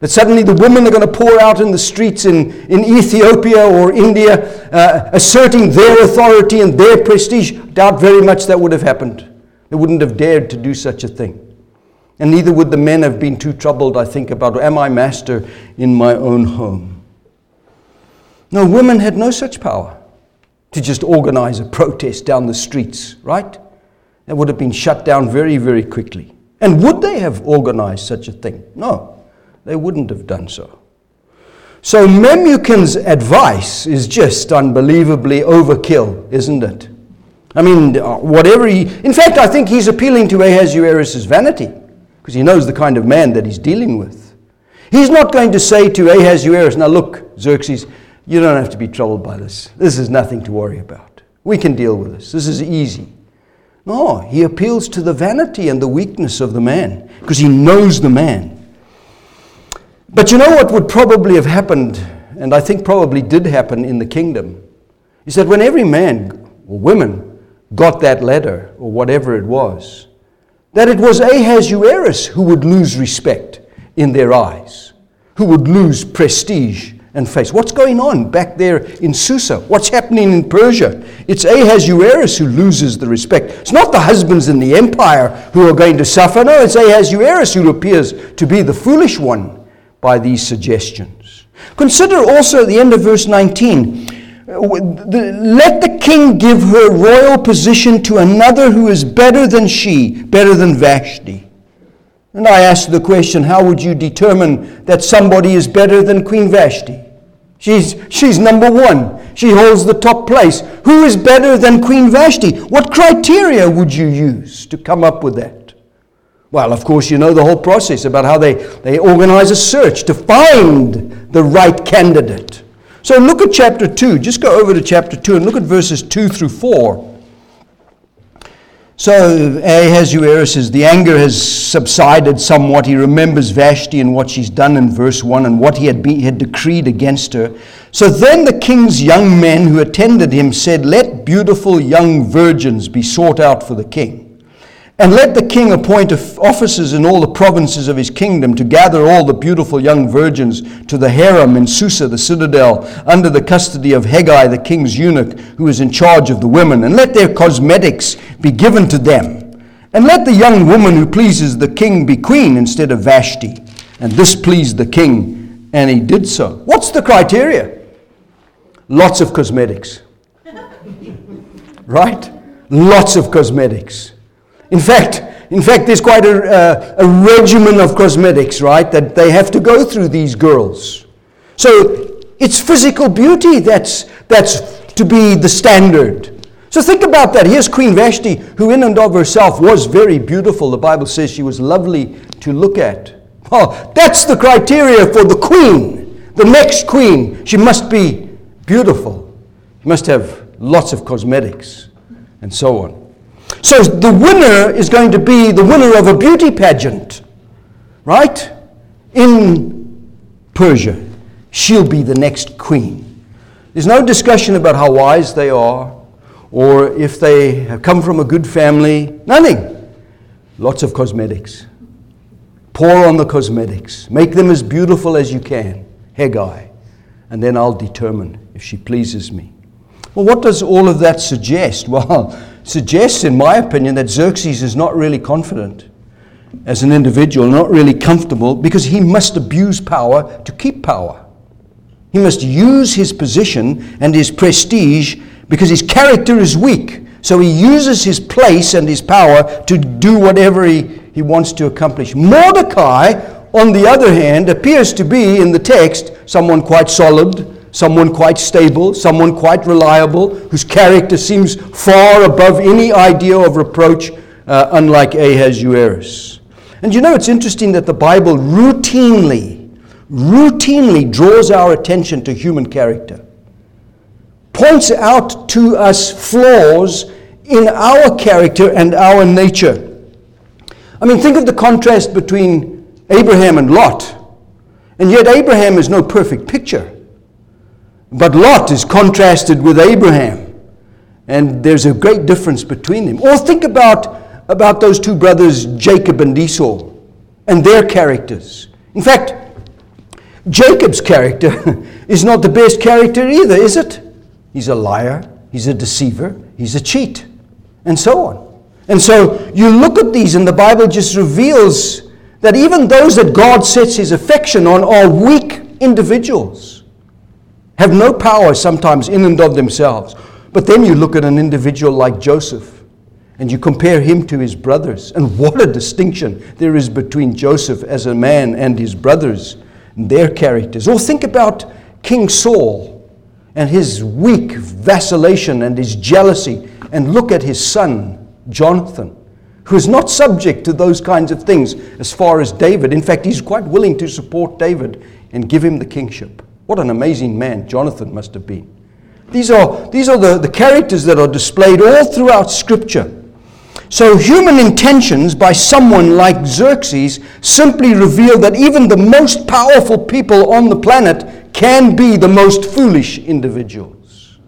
That 0.00 0.08
suddenly 0.08 0.42
the 0.42 0.54
women 0.54 0.86
are 0.86 0.90
going 0.90 1.06
to 1.06 1.12
pour 1.12 1.40
out 1.40 1.60
in 1.60 1.70
the 1.70 1.78
streets 1.78 2.24
in, 2.24 2.50
in 2.68 2.84
Ethiopia 2.84 3.64
or 3.68 3.92
India, 3.92 4.68
uh, 4.70 5.10
asserting 5.12 5.70
their 5.70 6.02
authority 6.02 6.60
and 6.60 6.78
their 6.80 7.04
prestige. 7.04 7.52
Doubt 7.52 8.00
very 8.00 8.22
much 8.22 8.46
that 8.46 8.58
would 8.58 8.72
have 8.72 8.82
happened. 8.82 9.28
They 9.68 9.76
wouldn't 9.76 10.00
have 10.00 10.16
dared 10.16 10.48
to 10.50 10.56
do 10.56 10.74
such 10.74 11.04
a 11.04 11.08
thing. 11.08 11.38
And 12.18 12.30
neither 12.30 12.52
would 12.52 12.70
the 12.70 12.76
men 12.78 13.02
have 13.02 13.20
been 13.20 13.36
too 13.38 13.52
troubled, 13.52 13.96
I 13.96 14.04
think, 14.06 14.30
about, 14.30 14.60
am 14.60 14.78
I 14.78 14.88
master 14.88 15.46
in 15.76 15.94
my 15.94 16.14
own 16.14 16.44
home? 16.44 17.02
No, 18.50 18.66
women 18.66 18.98
had 18.98 19.16
no 19.16 19.30
such 19.30 19.60
power 19.60 20.01
to 20.72 20.80
just 20.80 21.02
organize 21.02 21.60
a 21.60 21.64
protest 21.64 22.26
down 22.26 22.46
the 22.46 22.54
streets, 22.54 23.16
right? 23.22 23.58
That 24.26 24.36
would 24.36 24.48
have 24.48 24.58
been 24.58 24.72
shut 24.72 25.04
down 25.04 25.30
very, 25.30 25.56
very 25.56 25.84
quickly. 25.84 26.34
And 26.60 26.82
would 26.82 27.00
they 27.00 27.18
have 27.18 27.46
organized 27.46 28.06
such 28.06 28.28
a 28.28 28.32
thing? 28.32 28.64
No 28.74 29.22
they 29.64 29.76
wouldn't 29.76 30.10
have 30.10 30.26
done 30.26 30.48
so. 30.48 30.78
So 31.82 32.06
Memucan's 32.06 32.96
advice 32.96 33.86
is 33.86 34.06
just 34.06 34.52
unbelievably 34.52 35.40
overkill, 35.40 36.32
isn't 36.32 36.62
it? 36.62 36.88
I 37.54 37.62
mean, 37.62 37.96
uh, 37.96 38.18
whatever 38.18 38.66
he. 38.66 38.82
In 39.04 39.12
fact, 39.12 39.36
I 39.36 39.46
think 39.46 39.68
he's 39.68 39.88
appealing 39.88 40.28
to 40.28 40.42
Ahasuerus' 40.42 41.24
vanity 41.24 41.70
because 42.20 42.34
he 42.34 42.42
knows 42.42 42.66
the 42.66 42.72
kind 42.72 42.96
of 42.96 43.04
man 43.04 43.32
that 43.32 43.44
he's 43.44 43.58
dealing 43.58 43.98
with. 43.98 44.34
He's 44.90 45.10
not 45.10 45.32
going 45.32 45.50
to 45.52 45.60
say 45.60 45.88
to 45.88 46.10
Ahasuerus, 46.10 46.76
now 46.76 46.86
look, 46.86 47.38
Xerxes, 47.38 47.86
you 48.26 48.40
don't 48.40 48.56
have 48.56 48.70
to 48.70 48.76
be 48.76 48.88
troubled 48.88 49.22
by 49.22 49.36
this. 49.36 49.70
This 49.76 49.98
is 49.98 50.08
nothing 50.08 50.42
to 50.44 50.52
worry 50.52 50.78
about. 50.78 51.22
We 51.44 51.58
can 51.58 51.74
deal 51.74 51.96
with 51.96 52.12
this. 52.12 52.32
This 52.32 52.46
is 52.46 52.62
easy. 52.62 53.12
No, 53.84 54.20
he 54.20 54.42
appeals 54.42 54.88
to 54.90 55.02
the 55.02 55.12
vanity 55.12 55.68
and 55.68 55.82
the 55.82 55.88
weakness 55.88 56.40
of 56.40 56.52
the 56.52 56.60
man 56.60 57.10
because 57.20 57.38
he 57.38 57.48
knows 57.48 58.00
the 58.00 58.10
man. 58.10 58.74
But 60.08 60.30
you 60.30 60.38
know 60.38 60.50
what 60.50 60.70
would 60.70 60.88
probably 60.88 61.34
have 61.34 61.46
happened, 61.46 61.96
and 62.38 62.54
I 62.54 62.60
think 62.60 62.84
probably 62.84 63.22
did 63.22 63.46
happen 63.46 63.84
in 63.84 63.98
the 63.98 64.06
kingdom, 64.06 64.62
is 65.26 65.34
that 65.34 65.46
when 65.46 65.60
every 65.60 65.84
man 65.84 66.48
or 66.66 66.78
woman 66.78 67.28
got 67.74 68.00
that 68.00 68.22
letter, 68.22 68.74
or 68.78 68.92
whatever 68.92 69.36
it 69.36 69.44
was, 69.44 70.08
that 70.74 70.88
it 70.88 70.98
was 70.98 71.20
Ahasuerus 71.20 72.26
who 72.26 72.42
would 72.42 72.64
lose 72.64 72.98
respect 72.98 73.60
in 73.96 74.12
their 74.12 74.32
eyes, 74.32 74.92
who 75.36 75.46
would 75.46 75.66
lose 75.66 76.04
prestige 76.04 76.92
and 77.14 77.28
face. 77.28 77.52
What's 77.52 77.72
going 77.72 78.00
on 78.00 78.30
back 78.30 78.56
there 78.56 78.78
in 79.00 79.12
Susa? 79.12 79.60
What's 79.60 79.88
happening 79.88 80.32
in 80.32 80.48
Persia? 80.48 81.02
It's 81.28 81.44
Ahasuerus 81.44 82.38
who 82.38 82.46
loses 82.46 82.96
the 82.96 83.06
respect. 83.06 83.50
It's 83.50 83.72
not 83.72 83.92
the 83.92 84.00
husbands 84.00 84.48
in 84.48 84.58
the 84.58 84.74
empire 84.74 85.28
who 85.52 85.68
are 85.68 85.74
going 85.74 85.98
to 85.98 86.04
suffer. 86.04 86.42
No, 86.42 86.62
it's 86.62 86.74
Ahasuerus 86.76 87.52
who 87.54 87.68
appears 87.68 88.14
to 88.34 88.46
be 88.46 88.62
the 88.62 88.74
foolish 88.74 89.18
one 89.18 89.62
by 90.00 90.18
these 90.18 90.46
suggestions. 90.46 91.46
Consider 91.76 92.16
also 92.16 92.62
at 92.62 92.68
the 92.68 92.78
end 92.78 92.92
of 92.92 93.02
verse 93.02 93.26
19 93.26 94.20
uh, 94.48 94.58
let 94.58 95.80
the 95.80 95.98
king 96.00 96.36
give 96.36 96.60
her 96.62 96.90
royal 96.90 97.38
position 97.38 98.02
to 98.02 98.18
another 98.18 98.70
who 98.70 98.88
is 98.88 99.04
better 99.04 99.46
than 99.46 99.68
she, 99.68 100.22
better 100.24 100.54
than 100.54 100.74
Vashti. 100.74 101.48
And 102.34 102.48
I 102.48 102.60
ask 102.60 102.88
the 102.88 103.00
question 103.00 103.42
how 103.42 103.64
would 103.64 103.82
you 103.82 103.94
determine 103.94 104.84
that 104.86 105.02
somebody 105.02 105.52
is 105.52 105.68
better 105.68 106.02
than 106.02 106.24
Queen 106.24 106.50
Vashti? 106.50 107.00
She's, 107.58 107.94
she's 108.08 108.38
number 108.38 108.70
one. 108.70 109.20
She 109.36 109.50
holds 109.50 109.84
the 109.84 109.94
top 109.94 110.26
place. 110.26 110.60
Who 110.84 111.04
is 111.04 111.16
better 111.16 111.56
than 111.56 111.80
Queen 111.82 112.10
Vashti? 112.10 112.58
What 112.58 112.92
criteria 112.92 113.70
would 113.70 113.94
you 113.94 114.06
use 114.06 114.66
to 114.66 114.76
come 114.76 115.04
up 115.04 115.22
with 115.22 115.36
that? 115.36 115.74
Well, 116.50 116.72
of 116.72 116.84
course, 116.84 117.10
you 117.10 117.18
know 117.18 117.32
the 117.32 117.44
whole 117.44 117.56
process 117.56 118.04
about 118.04 118.24
how 118.24 118.36
they, 118.36 118.54
they 118.54 118.98
organize 118.98 119.50
a 119.50 119.56
search 119.56 120.04
to 120.04 120.14
find 120.14 121.32
the 121.32 121.42
right 121.42 121.84
candidate. 121.84 122.62
So 123.02 123.18
look 123.18 123.40
at 123.40 123.52
chapter 123.52 123.86
2. 123.86 124.18
Just 124.18 124.40
go 124.40 124.60
over 124.60 124.74
to 124.74 124.80
chapter 124.80 125.16
2 125.16 125.36
and 125.36 125.44
look 125.44 125.56
at 125.56 125.62
verses 125.62 126.02
2 126.02 126.28
through 126.28 126.50
4. 126.50 127.11
So 129.02 129.58
Ahasuerus 129.64 130.54
says 130.54 130.70
the 130.70 130.84
anger 130.84 131.18
has 131.18 131.34
subsided 131.36 132.40
somewhat. 132.40 132.86
He 132.86 132.94
remembers 132.94 133.50
Vashti 133.50 133.98
and 133.98 134.14
what 134.14 134.30
she's 134.30 134.48
done 134.48 134.76
in 134.76 134.94
verse 134.94 135.24
1 135.24 135.44
and 135.44 135.58
what 135.58 135.76
he 135.76 135.86
had, 135.86 136.04
be, 136.04 136.20
had 136.20 136.38
decreed 136.38 136.86
against 136.86 137.32
her. 137.32 137.52
So 137.90 138.08
then 138.08 138.44
the 138.44 138.56
king's 138.60 139.02
young 139.02 139.40
men 139.40 139.66
who 139.66 139.80
attended 139.80 140.32
him 140.32 140.52
said, 140.52 140.86
Let 140.86 141.24
beautiful 141.24 141.80
young 141.80 142.30
virgins 142.30 142.86
be 142.86 143.02
sought 143.02 143.40
out 143.40 143.66
for 143.66 143.74
the 143.74 143.82
king 143.82 144.21
And 145.02 145.14
let 145.14 145.34
the 145.34 145.44
king 145.44 145.72
appoint 145.72 146.12
officers 146.12 146.92
in 146.92 147.04
all 147.04 147.20
the 147.20 147.32
provinces 147.32 147.88
of 147.88 147.96
his 147.96 148.08
kingdom 148.08 148.54
to 148.54 148.62
gather 148.62 149.08
all 149.08 149.24
the 149.24 149.34
beautiful 149.34 149.80
young 149.80 150.08
virgins 150.08 150.62
to 150.86 150.96
the 150.96 151.08
harem 151.08 151.56
in 151.56 151.66
Susa, 151.66 152.06
the 152.06 152.16
citadel, 152.16 152.88
under 153.04 153.28
the 153.28 153.42
custody 153.42 153.94
of 153.94 154.04
Hegai, 154.04 154.48
the 154.48 154.62
king's 154.62 154.96
eunuch, 154.96 155.36
who 155.58 155.66
is 155.66 155.80
in 155.80 155.90
charge 155.90 156.30
of 156.30 156.40
the 156.40 156.46
women. 156.46 156.84
And 156.84 156.94
let 156.94 157.14
their 157.14 157.34
cosmetics 157.34 158.16
be 158.40 158.52
given 158.52 158.88
to 158.90 158.96
them. 158.96 159.60
And 159.92 160.04
let 160.04 160.24
the 160.24 160.32
young 160.32 160.68
woman 160.68 160.94
who 160.94 161.04
pleases 161.04 161.58
the 161.58 161.66
king 161.66 162.06
be 162.06 162.16
queen 162.16 162.56
instead 162.56 162.92
of 162.92 163.00
Vashti. 163.00 163.56
And 163.98 164.12
this 164.12 164.36
pleased 164.36 164.76
the 164.76 164.86
king, 164.86 165.68
and 165.72 165.90
he 165.90 165.98
did 165.98 166.28
so. 166.28 166.58
What's 166.64 166.92
the 166.92 167.02
criteria? 167.02 167.76
Lots 168.88 169.20
of 169.20 169.32
cosmetics. 169.32 170.02
right? 171.86 172.30
Lots 172.70 173.16
of 173.16 173.32
cosmetics. 173.32 174.11
In 174.72 174.80
fact, 174.80 175.22
in 175.50 175.60
fact, 175.60 175.86
there's 175.86 176.00
quite 176.00 176.24
a, 176.24 176.42
uh, 176.50 176.94
a 176.98 177.06
regimen 177.06 177.78
of 177.78 177.94
cosmetics, 177.94 178.62
right, 178.62 178.90
that 178.90 179.14
they 179.14 179.30
have 179.30 179.50
to 179.50 179.60
go 179.60 179.84
through, 179.84 180.08
these 180.08 180.34
girls. 180.34 181.04
So 181.56 182.22
it's 182.38 182.58
physical 182.58 183.10
beauty 183.10 183.60
that's, 183.60 184.04
that's 184.28 184.80
to 184.94 185.04
be 185.04 185.34
the 185.34 185.48
standard. 185.48 186.48
So 186.70 186.80
think 186.80 187.02
about 187.02 187.34
that. 187.34 187.46
Here's 187.46 187.68
Queen 187.68 187.94
Vashti, 187.94 188.36
who 188.56 188.70
in 188.70 188.82
and 188.82 188.98
of 188.98 189.12
herself 189.12 189.60
was 189.60 189.84
very 189.84 190.18
beautiful. 190.18 190.70
The 190.70 190.78
Bible 190.78 191.04
says 191.04 191.30
she 191.30 191.42
was 191.42 191.60
lovely 191.60 192.18
to 192.40 192.54
look 192.54 192.78
at. 192.78 193.14
Well, 193.50 193.92
that's 193.94 194.24
the 194.24 194.38
criteria 194.38 195.04
for 195.12 195.24
the 195.24 195.36
queen, 195.36 196.32
the 196.34 196.46
next 196.46 196.86
queen. 196.86 197.44
She 197.44 197.58
must 197.58 197.90
be 197.90 198.30
beautiful. 198.64 199.38
She 199.82 199.88
must 199.90 200.06
have 200.06 200.48
lots 200.58 200.94
of 200.94 201.04
cosmetics 201.04 201.88
and 202.40 202.52
so 202.52 202.78
on. 202.78 203.01
So 203.62 203.82
the 203.82 204.12
winner 204.12 204.74
is 204.74 204.88
going 204.88 205.12
to 205.12 205.18
be 205.18 205.52
the 205.52 205.64
winner 205.64 205.96
of 205.96 206.08
a 206.08 206.16
beauty 206.16 206.50
pageant, 206.50 207.22
right? 208.04 208.50
In 209.14 210.12
Persia. 210.52 211.08
She'll 211.52 211.86
be 211.86 212.02
the 212.02 212.14
next 212.14 212.58
queen. 212.58 213.24
There's 213.72 213.86
no 213.86 214.04
discussion 214.04 214.56
about 214.56 214.74
how 214.74 214.92
wise 214.92 215.34
they 215.34 215.48
are 215.48 215.96
or 216.50 216.92
if 216.92 217.20
they 217.20 217.60
have 217.64 217.82
come 217.82 218.02
from 218.02 218.20
a 218.20 218.24
good 218.24 218.46
family. 218.46 219.20
Nothing. 219.26 219.94
Lots 220.58 220.82
of 220.82 220.92
cosmetics. 220.92 221.66
Pour 222.72 223.06
on 223.06 223.16
the 223.16 223.24
cosmetics. 223.24 224.10
Make 224.10 224.32
them 224.32 224.50
as 224.50 224.62
beautiful 224.62 225.16
as 225.16 225.32
you 225.32 225.40
can. 225.40 225.86
Hegai. 226.18 226.70
And 227.30 227.42
then 227.42 227.56
I'll 227.56 227.72
determine 227.72 228.48
if 228.54 228.62
she 228.62 228.76
pleases 228.76 229.30
me. 229.30 229.52
Well, 230.14 230.26
what 230.26 230.42
does 230.42 230.62
all 230.62 230.88
of 230.88 230.98
that 230.98 231.20
suggest? 231.20 231.88
Well, 231.92 232.38
suggests, 232.64 233.24
in 233.24 233.36
my 233.36 233.56
opinion, 233.56 233.94
that 233.96 234.08
Xerxes 234.08 234.62
is 234.62 234.76
not 234.76 234.96
really 234.96 235.18
confident 235.18 235.88
as 236.66 236.82
an 236.82 236.92
individual, 236.92 237.48
not 237.48 237.70
really 237.70 237.94
comfortable, 237.94 238.54
because 238.54 238.84
he 238.84 239.00
must 239.00 239.36
abuse 239.36 239.80
power 239.80 240.42
to 240.44 240.52
keep 240.52 240.82
power. 240.82 241.24
He 242.12 242.18
must 242.18 242.42
use 242.42 242.94
his 242.94 243.12
position 243.12 243.96
and 244.00 244.14
his 244.14 244.30
prestige 244.30 245.16
because 245.48 245.70
his 245.70 245.82
character 245.82 246.38
is 246.38 246.56
weak. 246.56 247.00
So 247.22 247.38
he 247.38 247.50
uses 247.50 248.04
his 248.04 248.20
place 248.20 248.74
and 248.74 248.88
his 248.88 249.00
power 249.00 249.62
to 249.64 249.78
do 249.78 250.18
whatever 250.18 250.64
he, 250.64 251.00
he 251.14 251.22
wants 251.22 251.52
to 251.54 251.66
accomplish. 251.66 252.14
Mordecai, 252.14 253.12
on 253.54 253.72
the 253.72 253.86
other 253.86 254.12
hand, 254.12 254.48
appears 254.48 254.92
to 254.94 255.04
be 255.04 255.36
in 255.36 255.52
the 255.52 255.58
text 255.58 256.12
someone 256.26 256.62
quite 256.62 256.90
solid, 256.90 257.61
someone 257.72 258.14
quite 258.14 258.38
stable, 258.38 258.94
someone 258.94 259.34
quite 259.34 259.66
reliable, 259.66 260.34
whose 260.50 260.62
character 260.62 261.16
seems 261.16 261.56
far 261.56 262.22
above 262.22 262.60
any 262.60 262.92
idea 262.92 263.36
of 263.36 263.56
reproach, 263.56 264.10
uh, 264.46 264.68
unlike 264.72 265.14
Ahasuerus. 265.14 266.40
And 266.82 266.94
you 266.94 267.00
know, 267.00 267.14
it's 267.14 267.28
interesting 267.28 267.72
that 267.72 267.86
the 267.86 267.94
Bible 267.94 268.36
routinely, 268.36 269.70
routinely 270.10 271.10
draws 271.10 271.50
our 271.50 271.72
attention 271.72 272.22
to 272.24 272.32
human 272.32 272.68
character, 272.68 273.24
points 274.52 274.90
out 274.90 275.48
to 275.50 275.76
us 275.76 276.30
flaws 276.30 277.10
in 277.44 277.68
our 277.68 278.14
character 278.16 278.70
and 278.70 278.94
our 278.94 279.24
nature. 279.24 279.88
I 281.00 281.06
mean, 281.06 281.18
think 281.18 281.36
of 281.36 281.46
the 281.46 281.54
contrast 281.54 282.12
between 282.12 282.86
Abraham 283.10 283.58
and 283.58 283.70
Lot. 283.70 284.18
And 284.98 285.10
yet, 285.10 285.26
Abraham 285.26 285.78
is 285.78 285.88
no 285.88 286.02
perfect 286.02 286.46
picture. 286.46 287.01
But 288.12 288.34
Lot 288.34 288.70
is 288.70 288.84
contrasted 288.84 289.62
with 289.62 289.78
Abraham. 289.78 290.54
And 291.28 291.64
there's 291.64 291.86
a 291.86 291.94
great 291.94 292.26
difference 292.26 292.62
between 292.62 293.06
them. 293.06 293.22
Or 293.22 293.38
think 293.38 293.64
about, 293.64 294.44
about 294.48 294.80
those 294.80 295.00
two 295.00 295.14
brothers, 295.14 295.64
Jacob 295.76 296.20
and 296.20 296.36
Esau, 296.36 296.90
and 297.46 297.64
their 297.64 297.86
characters. 297.86 298.68
In 298.94 299.02
fact, 299.02 299.34
Jacob's 300.50 301.00
character 301.00 301.82
is 302.08 302.22
not 302.22 302.42
the 302.42 302.48
best 302.48 302.80
character 302.80 303.26
either, 303.28 303.54
is 303.54 303.76
it? 303.76 304.00
He's 304.52 304.68
a 304.68 304.74
liar, 304.74 305.26
he's 305.50 305.66
a 305.66 305.74
deceiver, 305.74 306.38
he's 306.58 306.74
a 306.74 306.80
cheat, 306.80 307.24
and 307.86 307.98
so 307.98 308.26
on. 308.26 308.62
And 308.88 309.00
so 309.00 309.50
you 309.54 309.70
look 309.70 309.98
at 309.98 310.12
these, 310.12 310.34
and 310.34 310.46
the 310.46 310.52
Bible 310.52 310.86
just 310.86 311.16
reveals 311.16 312.02
that 312.40 312.56
even 312.56 312.88
those 312.88 313.16
that 313.16 313.32
God 313.32 313.64
sets 313.64 313.96
his 313.96 314.12
affection 314.12 314.66
on 314.66 314.84
are 314.84 315.08
weak 315.08 315.62
individuals 315.80 316.81
have 317.82 317.92
no 317.92 318.12
power 318.12 318.54
sometimes 318.54 319.08
in 319.08 319.24
and 319.24 319.40
of 319.40 319.56
themselves. 319.56 320.14
But 320.52 320.68
then 320.68 320.84
you 320.84 320.94
look 320.94 321.16
at 321.16 321.24
an 321.24 321.36
individual 321.36 321.92
like 321.92 322.20
Joseph 322.20 322.84
and 323.40 323.50
you 323.50 323.58
compare 323.58 324.00
him 324.00 324.24
to 324.28 324.38
his 324.38 324.54
brothers. 324.54 325.10
And 325.10 325.36
what 325.36 325.60
a 325.60 325.66
distinction 325.66 326.44
there 326.58 326.76
is 326.76 326.88
between 326.88 327.34
Joseph 327.34 327.82
as 327.82 328.06
a 328.06 328.14
man 328.14 328.54
and 328.54 328.78
his 328.78 328.94
brothers 328.94 329.56
and 329.96 330.08
their 330.08 330.30
characters. 330.30 330.86
Or 330.86 330.96
think 330.96 331.24
about 331.24 331.64
King 332.04 332.28
Saul 332.28 333.10
and 333.56 333.68
his 333.68 334.04
weak 334.04 334.52
vacillation 334.52 335.62
and 335.62 335.76
his 335.76 335.96
jealousy. 335.96 336.70
And 336.92 337.12
look 337.12 337.32
at 337.32 337.42
his 337.42 337.64
son, 337.64 338.32
Jonathan, 338.48 339.16
who 339.64 339.74
is 339.74 339.88
not 339.88 340.08
subject 340.08 340.64
to 340.66 340.72
those 340.72 341.00
kinds 341.00 341.32
of 341.32 341.42
things 341.42 341.74
as 341.98 342.12
far 342.12 342.40
as 342.40 342.52
David. 342.52 342.92
In 342.92 343.02
fact, 343.02 343.24
he's 343.24 343.40
quite 343.40 343.64
willing 343.64 343.98
to 343.98 344.06
support 344.06 344.56
David 344.56 345.04
and 345.32 345.48
give 345.48 345.64
him 345.64 345.80
the 345.80 345.86
kingship. 345.86 346.42
What 346.72 346.80
an 346.80 346.88
amazing 346.88 347.38
man 347.38 347.68
Jonathan 347.68 348.14
must 348.14 348.32
have 348.32 348.46
been. 348.46 348.66
These 349.30 349.50
are, 349.50 349.90
these 349.90 350.08
are 350.08 350.16
the, 350.16 350.38
the 350.38 350.48
characters 350.48 351.04
that 351.04 351.18
are 351.18 351.28
displayed 351.28 351.82
all 351.82 352.10
throughout 352.10 352.50
Scripture. 352.50 353.12
So, 353.90 354.16
human 354.16 354.58
intentions 354.58 355.34
by 355.34 355.52
someone 355.52 356.16
like 356.16 356.46
Xerxes 356.46 357.20
simply 357.42 357.92
reveal 357.92 358.38
that 358.38 358.56
even 358.56 358.88
the 358.88 358.96
most 358.96 359.46
powerful 359.46 359.98
people 359.98 360.54
on 360.54 360.70
the 360.70 360.76
planet 360.76 361.52
can 361.52 361.94
be 361.94 362.16
the 362.16 362.26
most 362.26 362.64
foolish 362.64 363.18
individuals. 363.18 364.38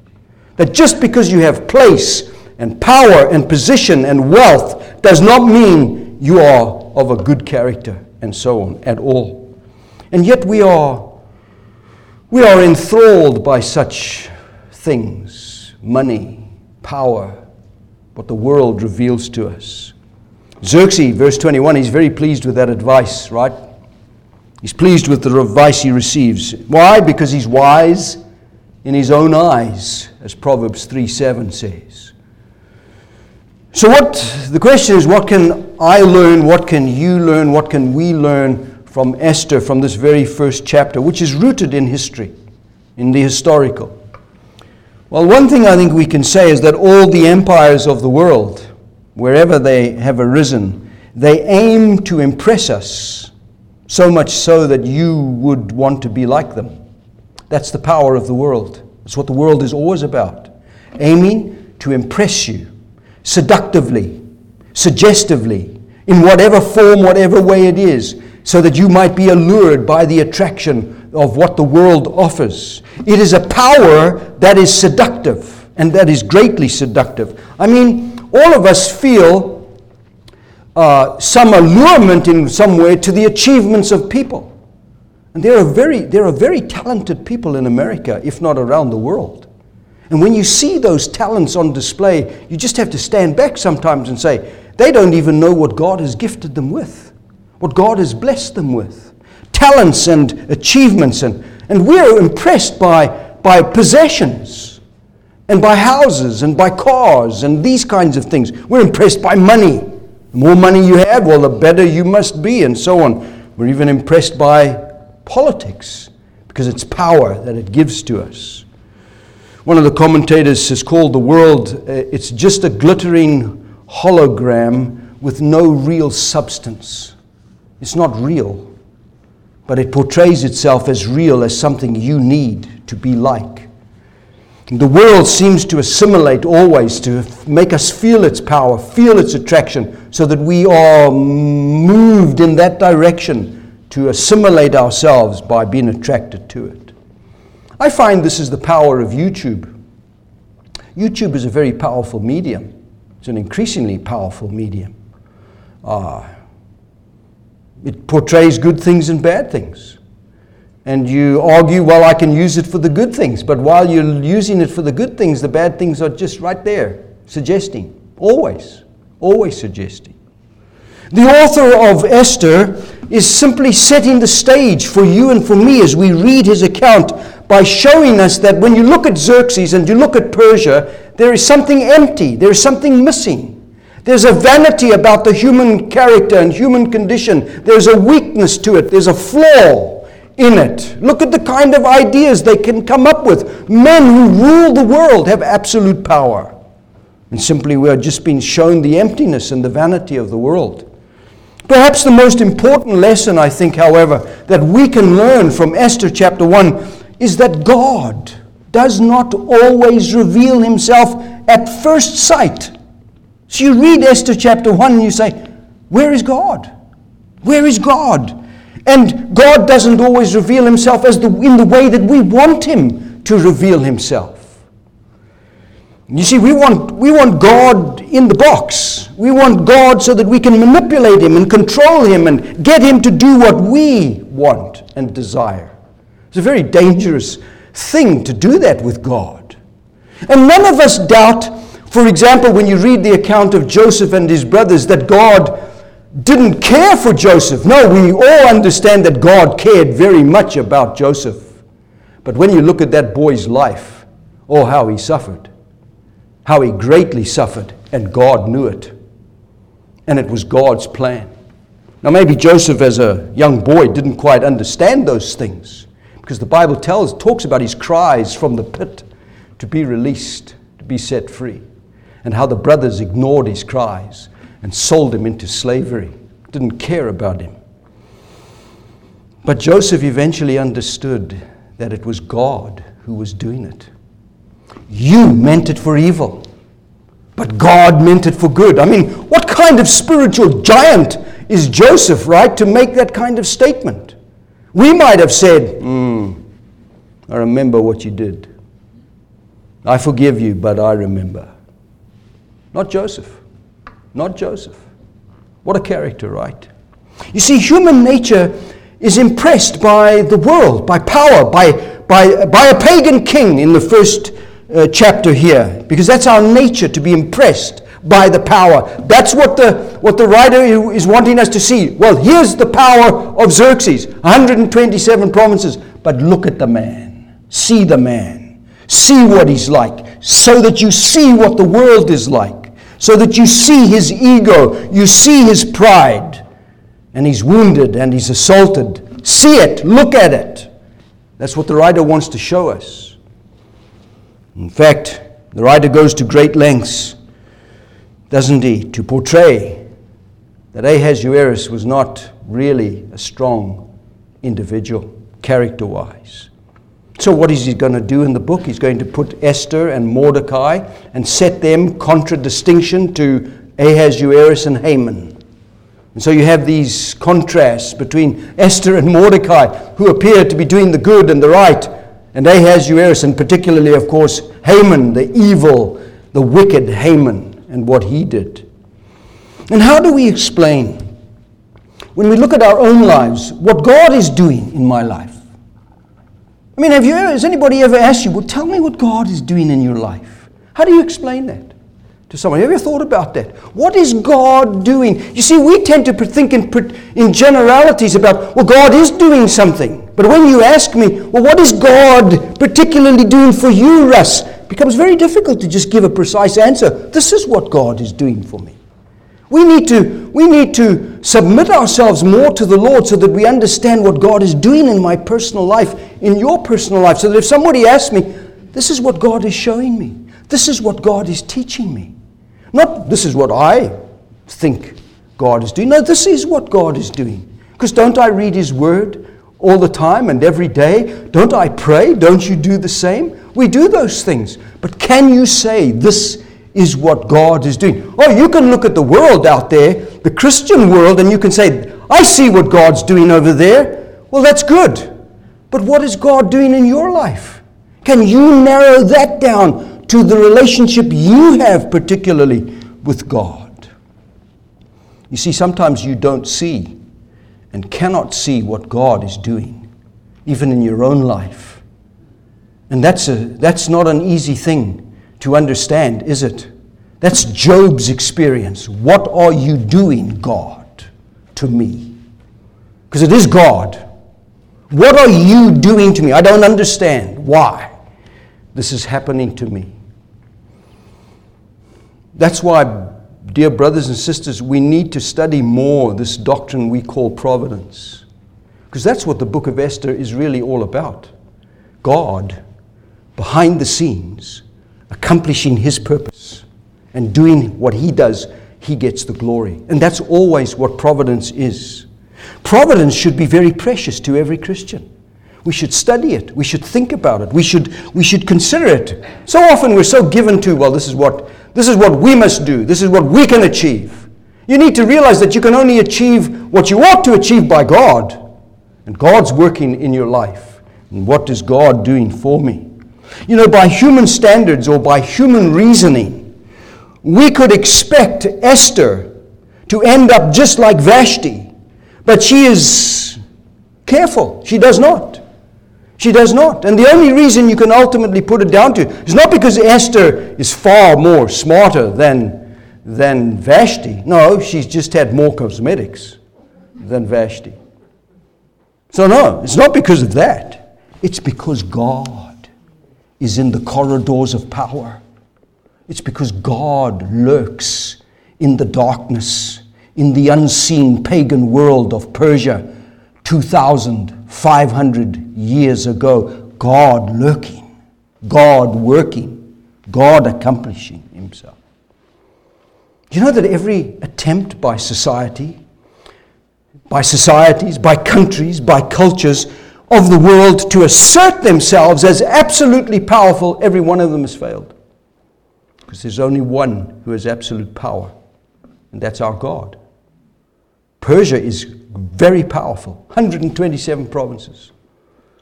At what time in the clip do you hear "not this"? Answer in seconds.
422.72-423.24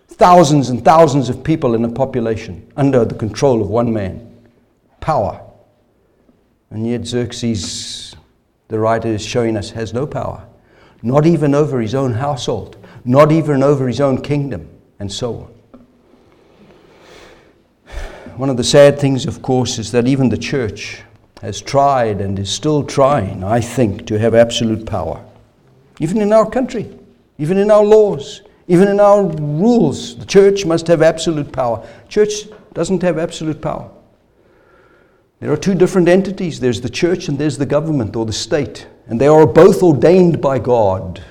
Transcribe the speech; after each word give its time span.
thousands 0.09 0.70
and 0.70 0.84
thousands 0.84 1.28
of 1.28 1.45
people 1.45 1.74
in 1.74 1.84
a 1.84 1.88
population 1.88 2.70
under 2.76 3.05
the 3.05 3.14
control 3.14 3.62
of 3.62 3.68
one 3.68 3.93
man. 3.93 4.28
Power. 5.01 5.40
And 6.70 6.86
yet, 6.86 7.07
Xerxes, 7.07 8.16
the 8.68 8.78
writer 8.78 9.09
is 9.09 9.24
showing 9.24 9.57
us, 9.57 9.70
has 9.70 9.93
no 9.93 10.07
power, 10.07 10.47
not 11.03 11.26
even 11.26 11.55
over 11.55 11.80
his 11.80 11.95
own 11.95 12.12
household, 12.12 12.76
not 13.05 13.32
even 13.32 13.62
over 13.62 13.86
his 13.86 14.00
own 14.00 14.20
kingdom, 14.20 14.68
and 14.98 15.12
so 15.12 15.34
on. 15.34 15.48
One 18.36 18.50
of 18.50 18.57
the 18.57 18.64
sad 18.64 18.98
things, 18.98 19.26
of 19.26 19.42
course, 19.42 19.78
is 19.78 19.92
that 19.92 20.07
even 20.07 20.28
the 20.28 20.38
church 20.38 21.03
has 21.42 21.61
tried 21.61 22.20
and 22.20 22.38
is 22.38 22.50
still 22.50 22.84
trying, 22.84 23.44
I 23.44 23.61
think, 23.61 24.07
to 24.07 24.18
have 24.18 24.34
absolute 24.34 24.86
power 24.86 25.24
even 26.03 26.20
in 26.20 26.32
our 26.32 26.50
country, 26.50 26.90
even 27.38 27.59
in 27.59 27.70
our 27.70 27.84
laws, 27.84 28.42
even 28.66 28.88
in 28.88 28.98
our 28.98 29.24
rules. 29.24 30.16
The 30.16 30.26
church 30.26 30.66
must 30.66 30.88
have 30.88 31.00
absolute 31.00 31.53
power. 31.53 31.86
Church 32.09 32.48
doesn't 32.74 33.03
have 33.03 33.18
absolute 33.18 33.61
power. 33.62 33.88
There 35.38 35.53
are 35.53 35.57
two 35.57 35.74
different 35.74 36.09
entities 36.09 36.59
there's 36.59 36.80
the 36.80 36.90
church 36.90 37.28
and 37.28 37.38
there's 37.38 37.57
the 37.57 37.66
government 37.66 38.16
or 38.16 38.26
the 38.26 38.32
state, 38.32 38.88
and 39.07 39.20
they 39.20 39.28
are 39.28 39.46
both 39.46 39.80
ordained 39.82 40.40
by 40.40 40.59
God. 40.59 41.22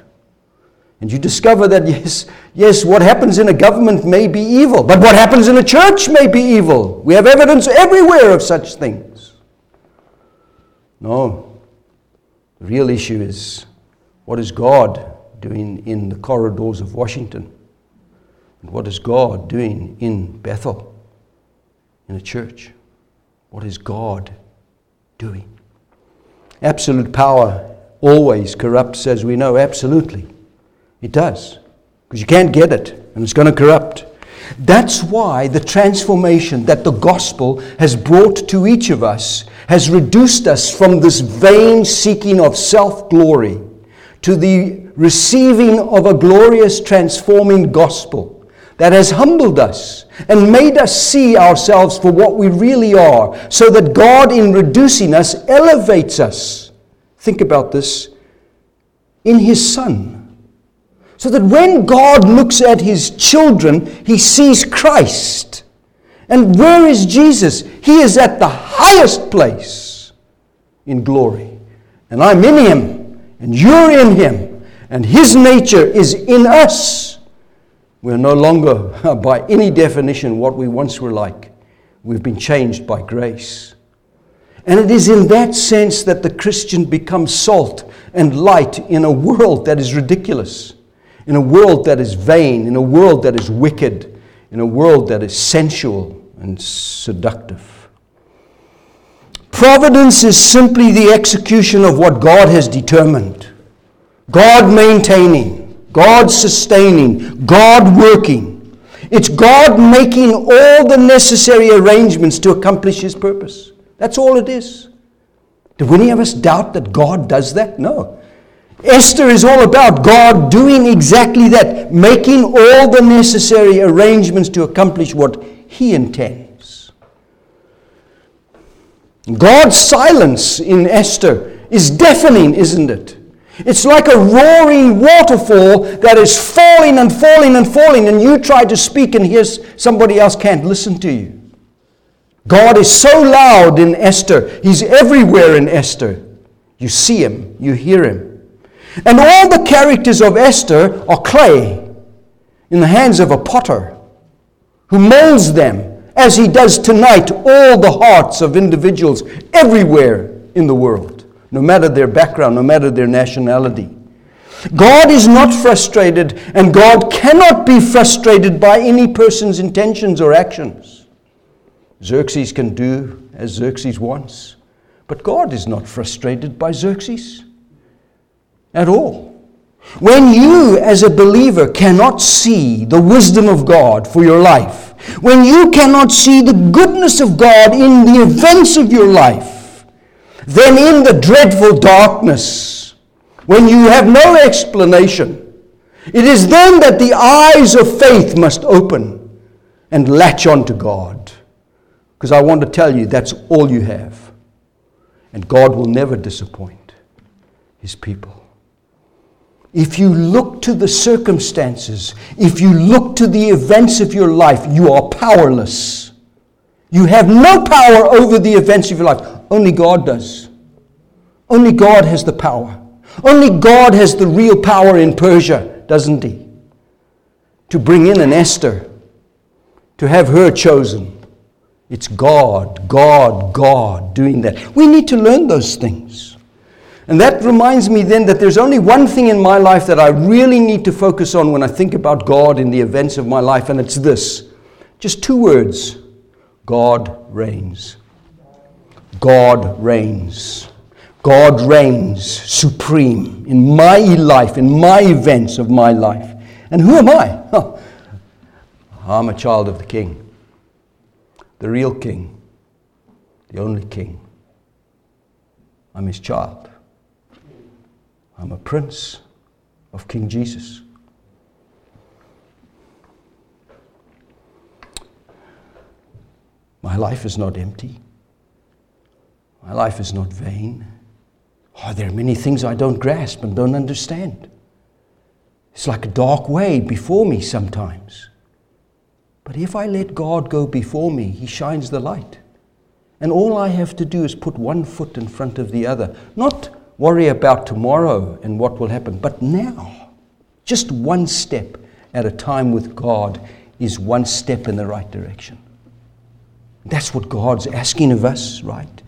And 1.01 1.11
you 1.11 1.17
discover 1.17 1.67
that, 1.67 1.87
yes, 1.87 2.27
yes, 2.53 2.85
what 2.85 3.01
happens 3.01 3.39
in 3.39 3.49
a 3.49 3.53
government 3.53 4.05
may 4.05 4.27
be 4.27 4.39
evil, 4.39 4.83
but 4.83 4.99
what 4.99 5.15
happens 5.15 5.47
in 5.47 5.57
a 5.57 5.63
church 5.63 6.07
may 6.07 6.27
be 6.27 6.39
evil. 6.39 7.01
We 7.01 7.15
have 7.15 7.25
evidence 7.25 7.67
everywhere 7.67 8.29
of 8.29 8.43
such 8.43 8.75
things. 8.75 9.33
No. 10.99 11.59
The 12.59 12.67
real 12.67 12.91
issue 12.91 13.19
is 13.19 13.65
what 14.25 14.39
is 14.39 14.51
God 14.51 15.17
doing 15.39 15.85
in 15.87 16.07
the 16.07 16.17
corridors 16.17 16.81
of 16.81 16.93
Washington? 16.93 17.51
And 18.61 18.69
what 18.69 18.87
is 18.87 18.99
God 18.99 19.49
doing 19.49 19.97
in 19.99 20.37
Bethel, 20.37 20.95
in 22.07 22.15
a 22.15 22.21
church? 22.21 22.69
What 23.49 23.63
is 23.63 23.79
God 23.79 24.31
doing? 25.17 25.49
Absolute 26.61 27.11
power 27.11 27.75
always 28.01 28.53
corrupts, 28.53 29.07
as 29.07 29.25
we 29.25 29.35
know, 29.35 29.57
absolutely. 29.57 30.27
It 31.01 31.11
does. 31.11 31.59
Because 32.07 32.21
you 32.21 32.27
can't 32.27 32.51
get 32.51 32.71
it, 32.71 32.91
and 33.15 33.23
it's 33.23 33.33
going 33.33 33.47
to 33.47 33.53
corrupt. 33.53 34.05
That's 34.59 35.01
why 35.03 35.47
the 35.47 35.59
transformation 35.59 36.65
that 36.65 36.83
the 36.83 36.91
gospel 36.91 37.59
has 37.79 37.95
brought 37.95 38.49
to 38.49 38.67
each 38.67 38.89
of 38.89 39.03
us 39.03 39.45
has 39.67 39.89
reduced 39.89 40.47
us 40.47 40.75
from 40.75 40.99
this 40.99 41.21
vain 41.21 41.85
seeking 41.85 42.41
of 42.41 42.57
self 42.57 43.09
glory 43.09 43.61
to 44.21 44.35
the 44.35 44.87
receiving 44.95 45.79
of 45.79 46.05
a 46.05 46.13
glorious 46.13 46.81
transforming 46.81 47.71
gospel 47.71 48.45
that 48.77 48.93
has 48.93 49.11
humbled 49.11 49.59
us 49.59 50.05
and 50.27 50.51
made 50.51 50.77
us 50.77 51.01
see 51.01 51.37
ourselves 51.37 51.97
for 51.97 52.11
what 52.11 52.35
we 52.35 52.49
really 52.49 52.93
are, 52.93 53.39
so 53.49 53.69
that 53.69 53.93
God, 53.93 54.31
in 54.31 54.51
reducing 54.51 55.13
us, 55.13 55.47
elevates 55.47 56.19
us. 56.19 56.71
Think 57.19 57.41
about 57.41 57.71
this 57.71 58.09
in 59.23 59.39
His 59.39 59.73
Son. 59.73 60.20
So 61.22 61.30
that 61.30 61.43
when 61.43 61.86
God 61.86 62.28
looks 62.28 62.63
at 62.63 62.82
His 62.82 63.11
children, 63.11 63.86
He 64.07 64.17
sees 64.17 64.65
Christ. 64.65 65.65
And 66.28 66.57
where 66.57 66.88
is 66.88 67.05
Jesus? 67.05 67.61
He 67.61 67.99
is 67.99 68.17
at 68.17 68.39
the 68.39 68.47
highest 68.47 69.30
place 69.30 70.13
in 70.88 71.03
glory. 71.03 71.59
And 72.09 72.24
I'm 72.24 72.43
in 72.43 72.57
Him, 72.65 73.22
and 73.39 73.53
you're 73.53 73.91
in 73.91 74.15
Him, 74.15 74.65
and 74.89 75.05
His 75.05 75.36
nature 75.36 75.86
is 75.86 76.15
in 76.15 76.47
us. 76.47 77.19
We're 78.01 78.17
no 78.17 78.34
longer, 78.34 79.15
by 79.22 79.45
any 79.45 79.69
definition, 79.69 80.39
what 80.39 80.55
we 80.55 80.67
once 80.67 80.99
were 80.99 81.11
like. 81.11 81.51
We've 82.01 82.24
been 82.24 82.39
changed 82.39 82.88
by 82.88 83.03
grace. 83.03 83.76
And 84.65 84.80
it 84.80 84.89
is 84.89 85.07
in 85.07 85.28
that 85.28 85.53
sense 85.53 86.01
that 86.01 86.24
the 86.24 86.34
Christian 86.34 86.84
becomes 86.86 87.32
salt 87.32 87.93
and 88.11 88.36
light 88.36 88.80
in 88.89 89.05
a 89.05 89.11
world 89.11 89.65
that 89.65 89.78
is 89.80 89.93
ridiculous, 89.93 90.74
in 91.28 91.36
a 91.36 91.41
world 91.41 91.86
that 91.86 91.99
is 91.99 92.13
vain, 92.13 92.67
in 92.67 92.76
a 92.76 92.82
world 92.82 93.24
that 93.24 93.39
is 93.39 93.49
wicked, 93.49 94.22
in 94.51 94.59
a 94.59 94.65
world 94.65 95.07
that 95.09 95.24
is 95.24 95.38
sensual 95.38 96.22
and 96.39 96.61
seductive. 96.61 97.89
Providence 99.51 100.24
is 100.24 100.38
simply 100.38 100.91
the 100.91 101.11
execution 101.13 101.84
of 101.84 101.99
what 101.99 102.22
God 102.22 102.49
has 102.49 102.67
determined. 102.67 103.47
God 104.32 104.74
maintaining, 104.74 105.86
God 105.91 106.32
sustaining, 106.32 107.45
God 107.45 107.97
working. 107.97 108.80
It's 109.11 109.28
God 109.28 109.78
making 109.78 110.34
all 110.34 110.88
the 110.88 110.97
necessary 110.97 111.69
arrangements 111.69 112.39
to 112.39 112.51
accomplish 112.51 113.01
His 113.01 113.13
purpose. 113.13 113.72
That's 113.97 114.17
all 114.17 114.38
it 114.38 114.47
is. 114.47 114.88
Do 115.78 115.93
any 115.93 116.09
of 116.11 116.19
us 116.19 116.34
doubt 116.34 116.74
that 116.74 116.91
God 116.91 117.28
does 117.28 117.53
that? 117.55 117.78
No. 117.78 118.20
Esther 118.84 119.27
is 119.27 119.43
all 119.43 119.63
about 119.63 120.03
God 120.03 120.51
doing 120.51 120.88
exactly 120.88 121.49
that, 121.49 121.93
making 121.93 122.43
all 122.43 122.89
the 122.89 123.01
necessary 123.01 123.82
arrangements 123.82 124.49
to 124.49 124.63
accomplish 124.63 125.13
what 125.13 125.43
he 125.67 125.93
intends. 125.93 126.91
God's 129.38 129.77
silence 129.77 130.59
in 130.59 130.88
Esther 130.88 131.59
is 131.69 131.91
deafening, 131.91 132.55
isn't 132.55 132.89
it? 132.89 133.17
It's 133.59 133.86
like 133.86 134.07
a 134.07 134.17
roaring 134.17 134.99
waterfall 134.99 135.84
that 135.99 136.17
is 136.17 136.38
falling 136.38 136.97
and 136.97 137.13
falling 137.13 137.55
and 137.55 137.71
falling, 137.71 138.07
and 138.07 138.21
you 138.21 138.39
try 138.39 138.65
to 138.65 138.75
speak, 138.75 139.13
and 139.13 139.25
here's 139.25 139.59
somebody 139.82 140.19
else 140.19 140.36
can't 140.36 140.65
listen 140.65 140.99
to 141.01 141.11
you. 141.11 141.39
God 142.47 142.77
is 142.77 142.91
so 142.91 143.21
loud 143.21 143.77
in 143.77 143.95
Esther, 143.95 144.59
He's 144.63 144.82
everywhere 144.82 145.55
in 145.55 145.69
Esther. 145.69 146.25
You 146.79 146.89
see 146.89 147.23
Him, 147.23 147.55
you 147.59 147.73
hear 147.73 148.03
Him. 148.03 148.30
And 149.05 149.19
all 149.19 149.49
the 149.49 149.63
characters 149.65 150.21
of 150.21 150.37
Esther 150.37 151.05
are 151.09 151.21
clay 151.21 151.89
in 152.69 152.79
the 152.79 152.87
hands 152.87 153.19
of 153.19 153.31
a 153.31 153.37
potter 153.37 153.97
who 154.87 154.99
molds 154.99 155.53
them 155.53 156.03
as 156.15 156.35
he 156.35 156.47
does 156.47 156.77
tonight 156.77 157.31
all 157.31 157.79
the 157.79 157.97
hearts 158.01 158.41
of 158.41 158.57
individuals 158.57 159.23
everywhere 159.53 160.37
in 160.55 160.67
the 160.67 160.75
world, 160.75 161.25
no 161.51 161.61
matter 161.61 161.87
their 161.87 162.07
background, 162.07 162.55
no 162.55 162.63
matter 162.63 162.91
their 162.91 163.07
nationality. 163.07 163.89
God 164.75 165.09
is 165.09 165.27
not 165.27 165.53
frustrated, 165.53 166.37
and 166.53 166.73
God 166.73 167.11
cannot 167.11 167.65
be 167.65 167.79
frustrated 167.79 168.59
by 168.59 168.79
any 168.79 169.07
person's 169.07 169.59
intentions 169.59 170.21
or 170.21 170.33
actions. 170.33 171.07
Xerxes 172.03 172.51
can 172.51 172.75
do 172.75 173.27
as 173.33 173.51
Xerxes 173.51 173.99
wants, 173.99 174.57
but 175.07 175.23
God 175.23 175.53
is 175.53 175.67
not 175.67 175.87
frustrated 175.87 176.59
by 176.59 176.71
Xerxes 176.71 177.45
at 178.74 178.88
all. 178.88 179.32
When 179.99 180.34
you, 180.34 180.78
as 180.78 181.03
a 181.03 181.09
believer, 181.09 181.67
cannot 181.67 182.22
see 182.22 182.86
the 182.86 183.01
wisdom 183.01 183.49
of 183.49 183.65
God 183.65 184.07
for 184.07 184.24
your 184.24 184.39
life, 184.39 184.89
when 185.22 185.43
you 185.43 185.72
cannot 185.72 186.11
see 186.11 186.41
the 186.41 186.53
goodness 186.53 187.19
of 187.19 187.38
God 187.38 187.74
in 187.74 188.05
the 188.05 188.22
events 188.22 188.78
of 188.78 188.91
your 188.91 189.07
life, 189.07 189.86
then 190.45 190.78
in 190.78 191.03
the 191.03 191.19
dreadful 191.19 191.80
darkness, 191.80 192.95
when 193.47 193.67
you 193.67 193.88
have 193.88 194.07
no 194.07 194.36
explanation, 194.36 195.53
it 196.07 196.24
is 196.24 196.47
then 196.47 196.80
that 196.80 196.99
the 196.99 197.13
eyes 197.13 197.76
of 197.76 197.99
faith 197.99 198.38
must 198.38 198.63
open 198.63 199.39
and 199.91 200.09
latch 200.09 200.47
onto 200.47 200.74
God. 200.74 201.32
Because 202.17 202.32
I 202.32 202.41
want 202.41 202.61
to 202.61 202.67
tell 202.67 202.95
you, 202.95 203.07
that's 203.07 203.34
all 203.49 203.69
you 203.69 203.82
have. 203.82 204.32
And 205.34 205.47
God 205.47 205.76
will 205.76 205.86
never 205.86 206.15
disappoint 206.15 206.93
his 207.80 207.95
people. 207.95 208.40
If 209.74 209.97
you 209.97 210.09
look 210.09 210.61
to 210.63 210.74
the 210.74 210.88
circumstances, 210.88 212.13
if 212.38 212.59
you 212.59 212.74
look 212.74 213.15
to 213.17 213.28
the 213.28 213.49
events 213.49 214.01
of 214.01 214.13
your 214.13 214.28
life, 214.28 214.65
you 214.69 214.91
are 214.91 215.07
powerless. 215.07 216.11
You 216.89 217.05
have 217.05 217.30
no 217.30 217.63
power 217.63 218.05
over 218.07 218.38
the 218.38 218.51
events 218.51 218.91
of 218.91 218.97
your 218.97 219.05
life. 219.05 219.39
Only 219.49 219.72
God 219.72 220.05
does. 220.05 220.49
Only 221.49 221.72
God 221.72 222.03
has 222.03 222.24
the 222.24 222.34
power. 222.34 222.82
Only 223.24 223.49
God 223.59 223.93
has 223.93 224.15
the 224.15 224.28
real 224.28 224.61
power 224.61 224.97
in 224.97 225.15
Persia, 225.15 225.84
doesn't 225.88 226.24
He? 226.24 226.47
To 227.69 227.80
bring 227.80 228.07
in 228.07 228.19
an 228.19 228.34
Esther, 228.34 228.89
to 229.97 230.07
have 230.07 230.28
her 230.28 230.51
chosen. 230.51 231.17
It's 231.89 232.07
God, 232.07 232.88
God, 232.89 233.53
God 233.53 234.13
doing 234.13 234.41
that. 234.41 234.76
We 234.76 234.88
need 234.88 235.07
to 235.09 235.17
learn 235.17 235.47
those 235.47 235.76
things. 235.76 236.38
And 237.12 237.20
that 237.20 237.43
reminds 237.43 237.89
me 237.89 238.03
then 238.03 238.26
that 238.28 238.39
there's 238.39 238.57
only 238.57 238.80
one 238.80 239.05
thing 239.05 239.28
in 239.28 239.38
my 239.38 239.57
life 239.57 239.86
that 239.88 239.99
I 239.99 240.07
really 240.07 240.62
need 240.62 240.86
to 240.86 240.93
focus 240.93 241.36
on 241.36 241.51
when 241.51 241.62
I 241.62 241.68
think 241.68 241.93
about 241.93 242.26
God 242.26 242.57
in 242.57 242.72
the 242.72 242.80
events 242.80 243.18
of 243.18 243.28
my 243.28 243.41
life, 243.41 243.68
and 243.68 243.82
it's 243.82 243.95
this 243.95 244.47
just 244.97 245.22
two 245.22 245.36
words 245.36 245.97
God 246.66 247.14
reigns. 247.30 247.97
God 249.20 249.78
reigns. 249.84 250.70
God 251.22 251.59
reigns 251.59 252.26
supreme 252.26 253.45
in 253.45 253.76
my 253.76 253.97
life, 253.97 254.57
in 254.57 254.80
my 254.80 255.01
events 255.01 255.57
of 255.57 255.70
my 255.70 255.91
life. 255.91 256.34
And 256.72 256.82
who 256.82 256.95
am 256.95 257.09
I? 257.09 257.43
Oh, 259.03 259.20
I'm 259.20 259.28
a 259.28 259.34
child 259.34 259.68
of 259.68 259.80
the 259.80 259.84
King, 259.84 260.32
the 261.59 261.70
real 261.70 261.93
King, 261.93 262.41
the 263.49 263.59
only 263.59 263.84
King. 263.84 264.18
I'm 265.93 266.07
his 266.07 266.20
child. 266.20 266.70
I'm 268.41 268.51
a 268.51 268.57
prince 268.57 269.19
of 269.93 270.07
King 270.07 270.27
Jesus. 270.27 270.81
My 276.81 276.95
life 276.95 277.23
is 277.23 277.37
not 277.37 277.55
empty. 277.55 277.99
My 279.61 279.73
life 279.73 279.99
is 279.99 280.11
not 280.11 280.33
vain. 280.33 280.87
Oh, 281.85 281.93
there 281.93 282.09
are 282.09 282.13
many 282.13 282.33
things 282.33 282.63
I 282.63 282.73
don't 282.73 282.99
grasp 282.99 283.43
and 283.43 283.55
don't 283.55 283.75
understand. 283.75 284.49
It's 285.75 285.87
like 285.87 286.05
a 286.05 286.09
dark 286.09 286.49
way 286.49 286.79
before 286.79 287.27
me 287.27 287.41
sometimes. 287.41 288.29
But 289.43 289.55
if 289.55 289.75
I 289.75 289.85
let 289.85 290.15
God 290.15 290.49
go 290.49 290.65
before 290.65 291.11
me, 291.11 291.29
He 291.29 291.45
shines 291.45 291.91
the 291.91 291.99
light. 291.99 292.39
And 293.19 293.31
all 293.31 293.55
I 293.55 293.67
have 293.67 293.95
to 293.97 294.05
do 294.05 294.23
is 294.23 294.33
put 294.33 294.57
one 294.57 294.83
foot 294.83 295.15
in 295.15 295.27
front 295.27 295.59
of 295.59 295.71
the 295.71 295.85
other. 295.85 296.15
Not 296.35 296.80
worry 297.01 297.29
about 297.29 297.65
tomorrow 297.65 298.39
and 298.43 298.59
what 298.59 298.79
will 298.79 298.87
happen. 298.87 299.17
But 299.17 299.41
now, 299.41 300.11
just 300.65 300.91
one 300.91 301.25
step 301.25 301.77
at 302.13 302.27
a 302.27 302.31
time 302.31 302.71
with 302.71 302.95
God 302.95 303.41
is 303.79 303.97
one 303.97 304.23
step 304.23 304.67
in 304.67 304.75
the 304.75 304.85
right 304.85 305.09
direction. 305.09 305.57
That's 306.85 307.11
what 307.11 307.27
God's 307.27 307.65
asking 307.65 308.11
of 308.11 308.23
us, 308.23 308.61
right? 308.61 309.01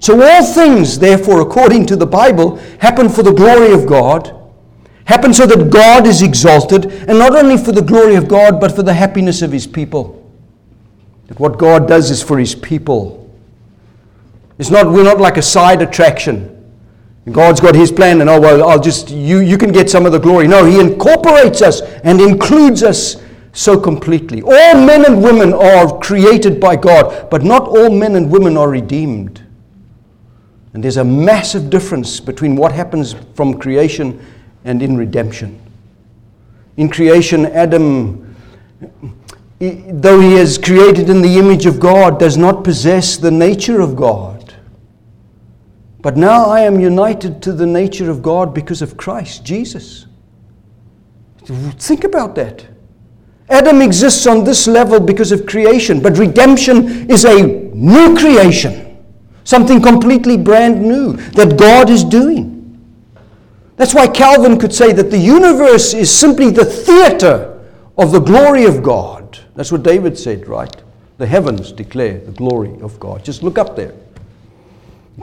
So, 0.00 0.20
all 0.22 0.44
things, 0.44 0.98
therefore, 0.98 1.40
according 1.40 1.86
to 1.86 1.96
the 1.96 2.06
Bible, 2.06 2.56
happen 2.78 3.08
for 3.08 3.22
the 3.22 3.32
glory 3.32 3.72
of 3.72 3.86
God, 3.86 4.36
happen 5.06 5.32
so 5.32 5.46
that 5.46 5.70
God 5.70 6.06
is 6.06 6.20
exalted, 6.20 6.92
and 7.08 7.18
not 7.18 7.34
only 7.34 7.56
for 7.56 7.72
the 7.72 7.80
glory 7.80 8.16
of 8.16 8.28
God, 8.28 8.60
but 8.60 8.76
for 8.76 8.82
the 8.82 8.92
happiness 8.92 9.40
of 9.40 9.50
His 9.50 9.66
people. 9.66 10.30
That 11.28 11.40
what 11.40 11.56
God 11.56 11.88
does 11.88 12.10
is 12.10 12.22
for 12.22 12.38
His 12.38 12.54
people. 12.54 13.34
It's 14.58 14.70
not, 14.70 14.92
we're 14.92 15.04
not 15.04 15.20
like 15.20 15.38
a 15.38 15.42
side 15.42 15.80
attraction. 15.80 16.58
God's 17.32 17.60
got 17.60 17.74
his 17.74 17.92
plan, 17.92 18.20
and 18.20 18.30
oh, 18.30 18.40
well, 18.40 18.68
I'll 18.68 18.80
just, 18.80 19.10
you, 19.10 19.40
you 19.40 19.58
can 19.58 19.72
get 19.72 19.90
some 19.90 20.06
of 20.06 20.12
the 20.12 20.18
glory. 20.18 20.48
No, 20.48 20.64
he 20.64 20.80
incorporates 20.80 21.62
us 21.62 21.80
and 21.80 22.20
includes 22.20 22.82
us 22.82 23.22
so 23.52 23.78
completely. 23.78 24.42
All 24.42 24.74
men 24.86 25.04
and 25.04 25.22
women 25.22 25.52
are 25.52 25.98
created 25.98 26.60
by 26.60 26.76
God, 26.76 27.28
but 27.30 27.42
not 27.42 27.68
all 27.68 27.90
men 27.90 28.16
and 28.16 28.30
women 28.30 28.56
are 28.56 28.68
redeemed. 28.68 29.44
And 30.72 30.84
there's 30.84 30.98
a 30.98 31.04
massive 31.04 31.68
difference 31.68 32.20
between 32.20 32.54
what 32.54 32.72
happens 32.72 33.14
from 33.34 33.58
creation 33.58 34.24
and 34.64 34.82
in 34.82 34.96
redemption. 34.96 35.60
In 36.76 36.88
creation, 36.88 37.46
Adam, 37.46 38.36
though 39.58 40.20
he 40.20 40.34
is 40.34 40.58
created 40.58 41.10
in 41.10 41.22
the 41.22 41.38
image 41.38 41.66
of 41.66 41.80
God, 41.80 42.18
does 42.20 42.36
not 42.36 42.62
possess 42.62 43.16
the 43.16 43.30
nature 43.30 43.80
of 43.80 43.96
God. 43.96 44.39
But 46.02 46.16
now 46.16 46.46
I 46.46 46.60
am 46.60 46.80
united 46.80 47.42
to 47.42 47.52
the 47.52 47.66
nature 47.66 48.10
of 48.10 48.22
God 48.22 48.54
because 48.54 48.80
of 48.80 48.96
Christ 48.96 49.44
Jesus. 49.44 50.06
Think 51.44 52.04
about 52.04 52.34
that. 52.36 52.66
Adam 53.48 53.82
exists 53.82 54.26
on 54.26 54.44
this 54.44 54.66
level 54.68 55.00
because 55.00 55.32
of 55.32 55.44
creation, 55.44 56.00
but 56.00 56.16
redemption 56.16 57.10
is 57.10 57.24
a 57.24 57.42
new 57.74 58.16
creation, 58.16 59.04
something 59.42 59.82
completely 59.82 60.36
brand 60.36 60.80
new 60.80 61.14
that 61.32 61.58
God 61.58 61.90
is 61.90 62.04
doing. 62.04 62.56
That's 63.76 63.94
why 63.94 64.06
Calvin 64.06 64.58
could 64.58 64.72
say 64.72 64.92
that 64.92 65.10
the 65.10 65.18
universe 65.18 65.94
is 65.94 66.14
simply 66.14 66.50
the 66.50 66.64
theater 66.64 67.60
of 67.98 68.12
the 68.12 68.20
glory 68.20 68.64
of 68.64 68.82
God. 68.82 69.38
That's 69.56 69.72
what 69.72 69.82
David 69.82 70.16
said, 70.16 70.46
right? 70.46 70.74
The 71.18 71.26
heavens 71.26 71.72
declare 71.72 72.18
the 72.20 72.32
glory 72.32 72.80
of 72.80 73.00
God. 73.00 73.24
Just 73.24 73.42
look 73.42 73.58
up 73.58 73.74
there. 73.76 73.94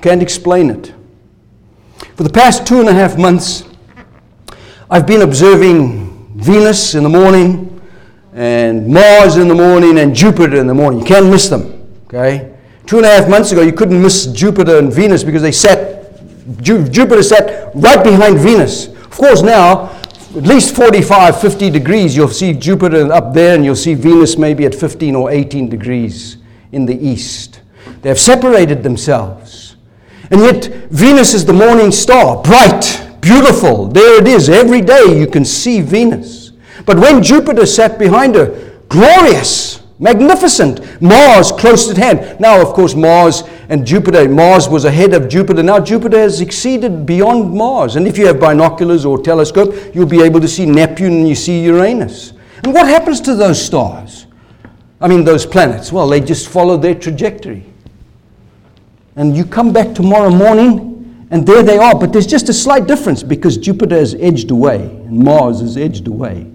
Can't 0.02 0.22
explain 0.22 0.70
it. 0.70 0.93
For 2.16 2.24
the 2.24 2.30
past 2.30 2.66
two 2.68 2.80
and 2.80 2.89
a 2.89 2.93
half 2.93 3.18
months, 3.18 3.64
I've 4.89 5.06
been 5.08 5.22
observing 5.22 6.34
Venus 6.36 6.95
in 6.95 7.04
the 7.04 7.10
morning 7.10 7.82
and 8.34 8.88
Mars 8.88 9.38
in 9.38 9.48
the 9.48 9.56
morning 9.56 9.98
and 10.00 10.16
Jupiter 10.16 10.58
in 10.58 10.68
the 10.68 10.74
morning. 10.74 11.00
You 11.00 11.06
can't 11.06 11.30
miss 11.30 11.50
them. 11.50 11.88
Okay? 12.08 12.54
Two 12.86 12.98
and 12.98 13.06
a 13.06 13.10
half 13.10 13.28
months 13.30 13.52
ago, 13.52 13.62
you 13.62 13.74
couldn't 13.74 14.02
miss 14.02 14.28
Jupiter 14.28 14.78
and 14.78 14.93
Venus 14.93 15.24
because 15.24 15.41
they 15.41 15.52
sat, 15.52 16.22
Ju- 16.62 16.88
Jupiter 16.88 17.24
sat 17.24 17.72
right 17.76 18.04
behind 18.04 18.39
Venus. 18.39 18.88
Of 18.88 19.12
course, 19.12 19.41
now, 19.41 19.89
at 20.36 20.43
least 20.43 20.76
45, 20.76 21.41
50 21.41 21.70
degrees, 21.72 22.16
you'll 22.16 22.28
see 22.30 22.54
Jupiter 22.54 23.12
up 23.12 23.34
there 23.34 23.56
and 23.56 23.66
you'll 23.66 23.76
see 23.76 23.95
Venus 23.95 24.38
maybe 24.38 24.66
at 24.66 24.76
15 24.76 25.16
or 25.16 25.32
18 25.32 25.68
degrees 25.70 26.38
in 26.72 26.86
the 26.86 26.95
east. 26.95 27.62
They 28.02 28.10
have 28.10 28.20
separated 28.20 28.84
themselves. 28.84 29.47
And 30.32 30.42
yet, 30.42 30.66
Venus 30.90 31.34
is 31.34 31.46
the 31.46 31.54
morning 31.54 31.92
star, 31.92 32.42
bright, 32.42 33.08
beautiful. 33.22 33.88
There 33.88 34.22
it 34.22 34.28
is. 34.28 34.50
Every 34.50 34.82
day 34.82 35.18
you 35.18 35.28
can 35.28 35.46
see 35.46 35.82
Venus. 35.82 36.52
But 36.86 37.00
when 37.00 37.24
Jupiter 37.24 37.66
sat 37.66 37.98
behind 37.98 38.36
her, 38.36 38.82
glorious, 38.90 39.84
magnificent, 40.00 41.02
Mars 41.02 41.52
close 41.52 41.90
at 41.90 41.98
hand. 41.98 42.40
Now, 42.40 42.62
of 42.62 42.74
course, 42.74 42.96
Mars 42.96 43.44
and 43.70 43.86
Jupiter, 43.86 44.30
Mars 44.30 44.70
was 44.70 44.86
ahead 44.86 45.14
of 45.14 45.28
Jupiter. 45.28 45.64
Now, 45.64 45.80
Jupiter 45.80 46.20
has 46.20 46.42
exceeded 46.42 47.06
beyond 47.06 47.54
Mars. 47.54 47.96
And 47.96 48.08
if 48.08 48.18
you 48.18 48.28
have 48.28 48.40
binoculars 48.40 49.06
or 49.06 49.22
telescope, 49.22 49.76
you'll 49.94 50.06
be 50.06 50.22
able 50.22 50.40
to 50.40 50.48
see 50.48 50.66
Neptune 50.66 51.14
and 51.14 51.28
you 51.28 51.36
see 51.36 51.64
Uranus. 51.64 52.34
And 52.64 52.74
what 52.74 52.88
happens 52.88 53.22
to 53.22 53.36
those 53.36 53.64
stars? 53.64 54.26
I 55.00 55.08
mean, 55.08 55.24
those 55.24 55.46
planets? 55.46 55.92
Well, 55.92 56.08
they 56.08 56.22
just 56.22 56.50
follow 56.50 56.78
their 56.78 56.96
trajectory. 56.96 57.66
And 59.18 59.36
you 59.36 59.43
come 59.43 59.74
back 59.74 59.93
tomorrow 59.95 60.30
morning, 60.30 61.28
and 61.32 61.45
there 61.45 61.63
they 61.63 61.78
are. 61.78 61.97
But 61.97 62.13
there's 62.13 62.28
just 62.28 62.47
a 62.49 62.53
slight 62.53 62.88
difference 62.88 63.24
because 63.24 63.57
Jupiter 63.57 63.97
has 63.97 64.15
edged 64.15 64.51
away 64.51 64.80
and 64.80 65.20
Mars 65.20 65.59
has 65.59 65.76
edged 65.76 66.07
away. 66.07 66.49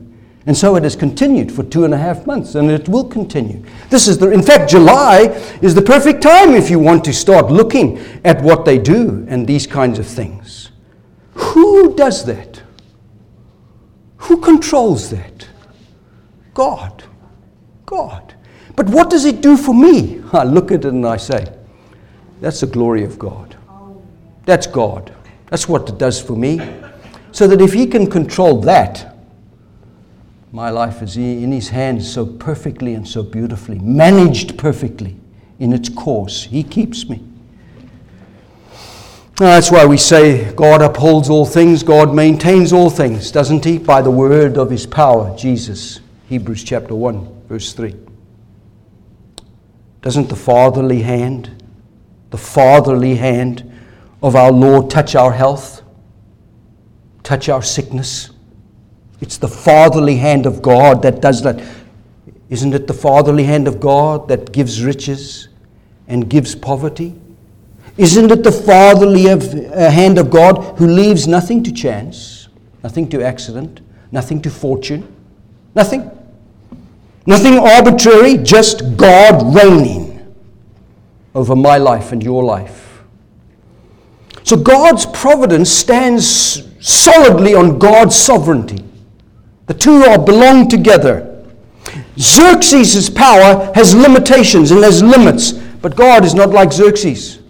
And 0.46 0.56
so 0.56 0.76
it 0.76 0.82
has 0.84 0.96
continued 0.96 1.52
for 1.52 1.62
two 1.64 1.84
and 1.84 1.92
a 1.92 1.98
half 1.98 2.26
months, 2.26 2.54
and 2.54 2.70
it 2.70 2.88
will 2.88 3.04
continue. 3.04 3.64
This 3.90 4.08
is 4.08 4.18
the, 4.18 4.30
in 4.30 4.42
fact, 4.42 4.70
July 4.70 5.22
is 5.60 5.74
the 5.74 5.82
perfect 5.82 6.22
time 6.22 6.54
if 6.54 6.70
you 6.70 6.78
want 6.78 7.04
to 7.04 7.12
start 7.12 7.50
looking 7.50 7.98
at 8.24 8.40
what 8.42 8.64
they 8.64 8.78
do 8.78 9.26
and 9.28 9.46
these 9.46 9.66
kinds 9.66 9.98
of 9.98 10.06
things. 10.06 10.70
Who 11.34 11.94
does 11.94 12.24
that? 12.26 12.62
Who 14.16 14.36
controls 14.38 15.10
that? 15.10 15.48
God. 16.54 17.04
God. 17.86 18.34
But 18.74 18.88
what 18.88 19.10
does 19.10 19.24
it 19.24 19.42
do 19.42 19.56
for 19.56 19.74
me? 19.74 20.22
I 20.32 20.44
look 20.44 20.70
at 20.72 20.84
it 20.84 20.92
and 20.92 21.06
I 21.06 21.18
say, 21.18 21.44
that's 22.42 22.58
the 22.58 22.66
glory 22.66 23.04
of 23.04 23.20
God. 23.20 23.56
That's 24.46 24.66
God. 24.66 25.14
That's 25.46 25.68
what 25.68 25.88
it 25.88 25.96
does 25.96 26.20
for 26.20 26.32
me. 26.32 26.60
So 27.30 27.46
that 27.46 27.60
if 27.60 27.72
He 27.72 27.86
can 27.86 28.10
control 28.10 28.60
that, 28.62 29.16
my 30.50 30.68
life 30.68 31.02
is 31.02 31.16
in 31.16 31.52
His 31.52 31.68
hands 31.68 32.12
so 32.12 32.26
perfectly 32.26 32.94
and 32.94 33.06
so 33.06 33.22
beautifully, 33.22 33.78
managed 33.78 34.58
perfectly 34.58 35.16
in 35.60 35.72
its 35.72 35.88
course. 35.88 36.42
He 36.42 36.64
keeps 36.64 37.08
me. 37.08 37.22
That's 39.36 39.70
why 39.70 39.86
we 39.86 39.96
say 39.96 40.52
God 40.54 40.82
upholds 40.82 41.30
all 41.30 41.46
things, 41.46 41.84
God 41.84 42.12
maintains 42.12 42.72
all 42.72 42.90
things, 42.90 43.30
doesn't 43.30 43.64
He? 43.64 43.78
By 43.78 44.02
the 44.02 44.10
word 44.10 44.58
of 44.58 44.68
His 44.68 44.84
power, 44.84 45.34
Jesus. 45.36 46.00
Hebrews 46.28 46.64
chapter 46.64 46.96
1, 46.96 47.44
verse 47.48 47.72
3. 47.72 47.94
Doesn't 50.00 50.28
the 50.28 50.36
fatherly 50.36 51.02
hand, 51.02 51.61
the 52.32 52.38
fatherly 52.38 53.14
hand 53.14 53.70
of 54.22 54.34
our 54.34 54.50
Lord 54.50 54.90
touch 54.90 55.14
our 55.14 55.32
health, 55.32 55.82
touch 57.22 57.48
our 57.48 57.62
sickness? 57.62 58.30
It's 59.20 59.36
the 59.36 59.48
fatherly 59.48 60.16
hand 60.16 60.46
of 60.46 60.62
God 60.62 61.02
that 61.02 61.20
does 61.20 61.42
that. 61.42 61.62
Isn't 62.48 62.74
it 62.74 62.86
the 62.86 62.94
fatherly 62.94 63.44
hand 63.44 63.68
of 63.68 63.80
God 63.80 64.28
that 64.28 64.50
gives 64.50 64.82
riches 64.82 65.48
and 66.08 66.28
gives 66.28 66.54
poverty? 66.54 67.14
Isn't 67.98 68.30
it 68.30 68.42
the 68.42 68.50
fatherly 68.50 69.28
of, 69.28 69.54
uh, 69.54 69.90
hand 69.90 70.18
of 70.18 70.30
God 70.30 70.78
who 70.78 70.86
leaves 70.86 71.28
nothing 71.28 71.62
to 71.64 71.72
chance, 71.72 72.48
nothing 72.82 73.08
to 73.10 73.22
accident, 73.22 73.82
nothing 74.10 74.40
to 74.42 74.50
fortune, 74.50 75.06
nothing? 75.74 76.10
Nothing 77.26 77.58
arbitrary, 77.58 78.38
just 78.38 78.96
God 78.96 79.54
reigning 79.54 80.01
over 81.34 81.56
my 81.56 81.78
life 81.78 82.12
and 82.12 82.22
your 82.22 82.42
life. 82.44 83.02
So 84.44 84.56
God's 84.56 85.06
providence 85.06 85.70
stands 85.70 86.68
solidly 86.80 87.54
on 87.54 87.78
God's 87.78 88.16
sovereignty. 88.16 88.84
The 89.66 89.74
two 89.74 90.02
are 90.02 90.18
belong 90.18 90.68
together. 90.68 91.28
Xerxes' 92.18 93.08
power 93.08 93.72
has 93.74 93.94
limitations 93.94 94.70
and 94.70 94.82
has 94.82 95.02
limits, 95.02 95.52
but 95.52 95.96
God 95.96 96.24
is 96.24 96.34
not 96.34 96.50
like 96.50 96.72
Xerxes. 96.72 97.40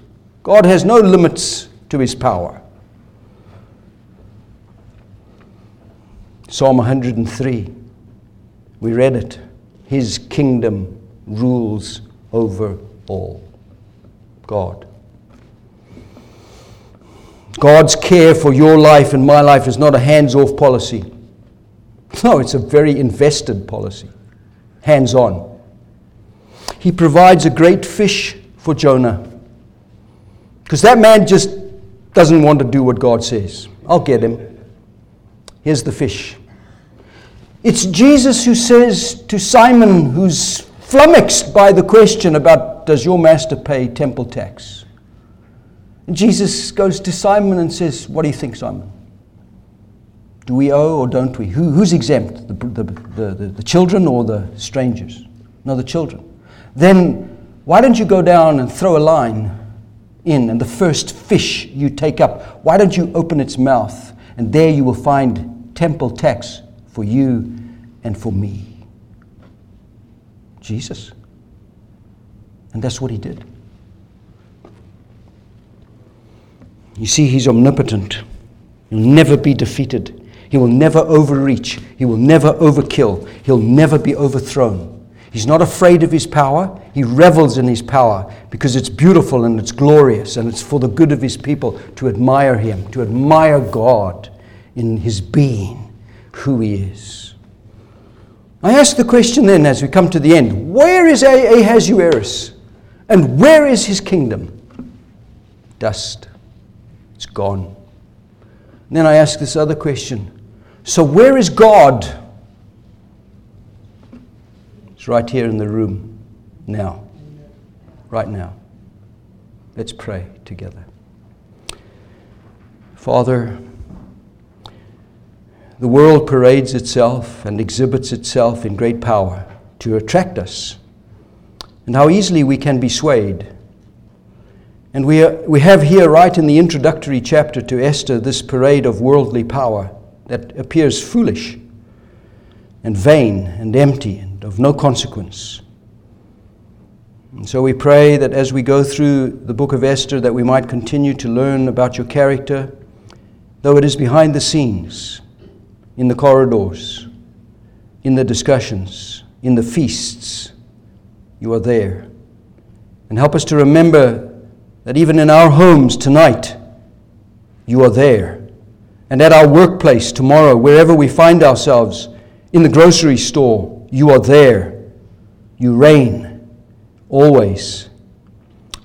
God 0.43 0.65
has 0.67 0.85
no 0.85 0.99
limits 0.99 1.69
to 1.89 1.99
his 1.99 2.15
power. 2.15 2.61
Psalm 6.49 6.77
103, 6.77 7.73
we 8.81 8.93
read 8.93 9.17
it. 9.17 9.41
His 9.87 10.19
kingdom 10.19 11.01
rules 11.27 12.03
over 12.33 12.79
all. 13.09 13.43
God. 14.53 14.87
God's 17.59 17.97
care 17.97 18.35
for 18.35 18.53
your 18.53 18.77
life 18.77 19.15
and 19.15 19.25
my 19.25 19.41
life 19.41 19.67
is 19.67 19.79
not 19.79 19.95
a 19.95 19.99
hands 19.99 20.35
off 20.35 20.59
policy. 20.59 21.11
No, 22.23 22.39
it's 22.39 22.53
a 22.53 22.59
very 22.59 23.01
invested 23.01 23.67
policy, 23.67 24.11
hands 24.83 25.15
on. 25.15 25.59
He 26.79 26.93
provides 26.93 27.47
a 27.47 27.51
great 27.51 27.87
fish 27.87 28.37
for 28.59 28.75
Jonah. 28.75 29.27
Because 30.65 30.83
that 30.83 30.99
man 30.99 31.27
just 31.27 31.49
doesn't 32.13 32.43
want 32.43 32.59
to 32.59 32.67
do 32.67 32.83
what 32.83 33.01
God 33.01 33.25
says. 33.25 33.69
I'll 33.89 34.01
get 34.01 34.23
him. 34.23 34.37
Here's 35.63 35.83
the 35.83 35.93
fish. 35.93 36.37
It's 37.63 37.87
Jesus 37.87 38.45
who 38.45 38.55
says 38.55 39.23
to 39.29 39.39
Simon, 39.39 40.11
who's 40.11 40.71
flummoxed 40.93 41.55
by 41.55 41.73
the 41.73 41.83
question 41.83 42.37
about 42.37 42.85
does 42.85 43.03
your 43.03 43.19
master 43.19 43.57
pay 43.57 43.89
temple 43.89 44.27
tax? 44.27 44.85
And 46.07 46.15
Jesus 46.15 46.71
goes 46.71 47.01
to 47.01 47.11
Simon 47.11 47.61
and 47.61 47.73
says, 47.73 48.11
What 48.11 48.23
do 48.23 48.29
you 48.29 48.35
think, 48.35 48.57
Simon? 48.57 48.93
Do 50.45 50.55
we 50.55 50.71
owe 50.71 50.99
or 50.99 51.09
don't 51.09 51.39
we? 51.39 51.47
Who, 51.47 51.71
who's 51.71 51.95
exempt? 51.95 52.47
The, 52.47 52.53
the, 52.53 52.85
the, 52.85 53.47
the, 53.47 53.63
children 53.63 54.07
or 54.07 54.23
the 54.23 54.47
strangers? 54.59 55.25
No, 55.65 55.75
the 55.75 55.83
children. 55.83 56.31
Then 56.77 57.23
why 57.65 57.81
don't 57.81 57.99
you 57.99 58.05
go 58.05 58.21
down 58.21 58.61
and 58.61 58.71
throw 58.71 58.99
a 58.99 59.01
line 59.01 59.59
in, 60.27 60.51
and 60.51 60.61
the 60.61 60.67
first 60.67 61.17
fish 61.17 61.65
you 61.69 61.89
take 61.89 62.21
up, 62.21 62.63
why 62.67 62.77
don't 62.77 62.95
you 62.95 63.11
open 63.15 63.41
its 63.41 63.57
mouth? 63.57 64.13
And 64.37 64.53
there 64.53 64.69
you 64.69 64.85
will 64.85 64.93
find 64.93 65.75
temple 65.75 66.11
tax 66.11 66.61
for 66.89 67.03
you 67.03 67.51
and 68.05 68.19
for 68.19 68.31
me. 68.31 68.72
Jesus. 70.63 71.13
And 72.73 72.83
that's 72.83 73.01
what 73.01 73.11
he 73.11 73.19
did. 73.19 73.45
You 76.97 77.07
see, 77.07 77.27
he's 77.27 77.49
omnipotent. 77.49 78.23
He'll 78.89 78.99
never 79.01 79.37
be 79.37 79.55
defeated. 79.55 80.19
He 80.51 80.57
will 80.57 80.69
never 80.69 81.01
overreach. 81.01 81.81
He 81.97 82.05
will 82.05 82.17
never 82.17 82.53
overkill. 82.55 83.29
He'll 83.45 83.59
never 83.59 83.99
be 83.99 84.15
overthrown. 84.15 84.91
He's 85.33 85.47
not 85.47 85.63
afraid 85.63 86.03
of 86.03 86.13
his 86.13 86.27
power. 86.27 86.79
He 86.93 87.03
revels 87.03 87.57
in 87.57 87.67
his 87.67 87.81
power 87.81 88.33
because 88.51 88.77
it's 88.77 88.91
beautiful 88.91 89.45
and 89.45 89.59
it's 89.59 89.73
glorious 89.73 90.37
and 90.37 90.47
it's 90.47 90.63
for 90.63 90.79
the 90.79 90.89
good 90.89 91.11
of 91.11 91.23
his 91.23 91.39
people 91.39 91.81
to 91.97 92.09
admire 92.09 92.59
him, 92.59 92.87
to 92.91 93.01
admire 93.01 93.61
God 93.61 94.29
in 94.77 94.99
his 94.99 95.23
being, 95.23 95.99
who 96.33 96.61
he 96.61 96.75
is. 96.75 97.32
I 98.63 98.75
ask 98.75 98.97
the 98.97 99.05
question 99.05 99.47
then 99.47 99.67
as 99.67 99.83
we 99.83 99.89
come 99.89 100.09
to 100.11 100.21
the 100.21 100.37
end 100.37 100.73
where 100.73 101.07
is 101.07 101.23
Ahasuerus 101.23 102.53
and 103.09 103.39
where 103.39 103.67
is 103.67 103.85
his 103.85 104.01
kingdom? 104.01 104.61
Dust. 105.79 106.29
It's 107.17 107.27
gone. 107.27 107.75
And 108.89 108.97
then 108.97 109.07
I 109.07 109.15
ask 109.15 109.39
this 109.39 109.57
other 109.57 109.75
question 109.75 110.39
so 110.85 111.05
where 111.05 111.37
is 111.37 111.49
God? 111.49 112.07
It's 114.93 115.09
right 115.09 115.29
here 115.29 115.47
in 115.47 115.57
the 115.57 115.69
room 115.69 116.19
now. 116.67 117.05
Right 118.11 118.29
now. 118.29 118.55
Let's 119.77 119.93
pray 119.93 120.27
together. 120.45 120.85
Father, 122.95 123.59
the 125.83 125.89
world 125.89 126.29
parades 126.29 126.75
itself 126.75 127.45
and 127.45 127.61
exhibits 127.61 128.13
itself 128.13 128.65
in 128.65 128.77
great 128.77 129.01
power 129.01 129.45
to 129.81 129.97
attract 129.97 130.39
us, 130.39 130.77
and 131.87 131.97
how 131.97 132.09
easily 132.09 132.45
we 132.45 132.57
can 132.57 132.79
be 132.79 132.89
swayed. 132.89 133.53
And 134.95 135.05
we, 135.05 135.25
are, 135.25 135.35
we 135.49 135.59
have 135.59 135.83
here, 135.83 136.09
right 136.09 136.39
in 136.39 136.47
the 136.47 136.57
introductory 136.57 137.21
chapter 137.21 137.61
to 137.63 137.85
Esther, 137.85 138.21
this 138.21 138.43
parade 138.43 138.87
of 138.87 139.01
worldly 139.01 139.43
power 139.43 139.93
that 140.27 140.57
appears 140.57 141.03
foolish 141.03 141.59
and 142.85 142.97
vain 142.97 143.49
and 143.49 143.75
empty 143.75 144.21
and 144.21 144.45
of 144.45 144.61
no 144.61 144.73
consequence. 144.73 145.63
And 147.33 147.49
so 147.49 147.61
we 147.61 147.73
pray 147.73 148.17
that 148.19 148.33
as 148.33 148.53
we 148.53 148.63
go 148.63 148.85
through 148.85 149.31
the 149.31 149.55
book 149.55 149.73
of 149.73 149.83
Esther 149.83 150.21
that 150.21 150.33
we 150.33 150.45
might 150.45 150.69
continue 150.69 151.15
to 151.15 151.29
learn 151.29 151.67
about 151.67 151.99
your 151.99 152.07
character, 152.07 152.73
though 153.63 153.77
it 153.77 153.85
is 153.85 153.97
behind 153.97 154.33
the 154.33 154.41
scenes, 154.41 155.23
in 155.97 156.09
the 156.09 156.15
corridors, 156.15 157.09
in 158.03 158.15
the 158.15 158.25
discussions, 158.25 159.25
in 159.43 159.55
the 159.55 159.63
feasts. 159.63 160.53
You 161.41 161.53
are 161.53 161.61
there. 161.61 162.09
And 163.09 163.19
help 163.19 163.35
us 163.35 163.45
to 163.47 163.57
remember 163.57 164.41
that 164.85 164.97
even 164.97 165.19
in 165.19 165.29
our 165.31 165.51
homes 165.51 165.97
tonight, 165.97 166.57
you 167.67 167.83
are 167.85 167.91
there. 167.91 168.49
And 169.11 169.21
at 169.21 169.33
our 169.33 169.47
workplace 169.47 170.13
tomorrow, 170.13 170.57
wherever 170.57 170.95
we 170.95 171.09
find 171.09 171.43
ourselves, 171.43 172.09
in 172.53 172.63
the 172.63 172.69
grocery 172.69 173.17
store, 173.17 173.87
you 173.91 174.11
are 174.11 174.21
there. 174.21 174.91
You 175.59 175.75
reign 175.75 176.49
always. 177.09 177.91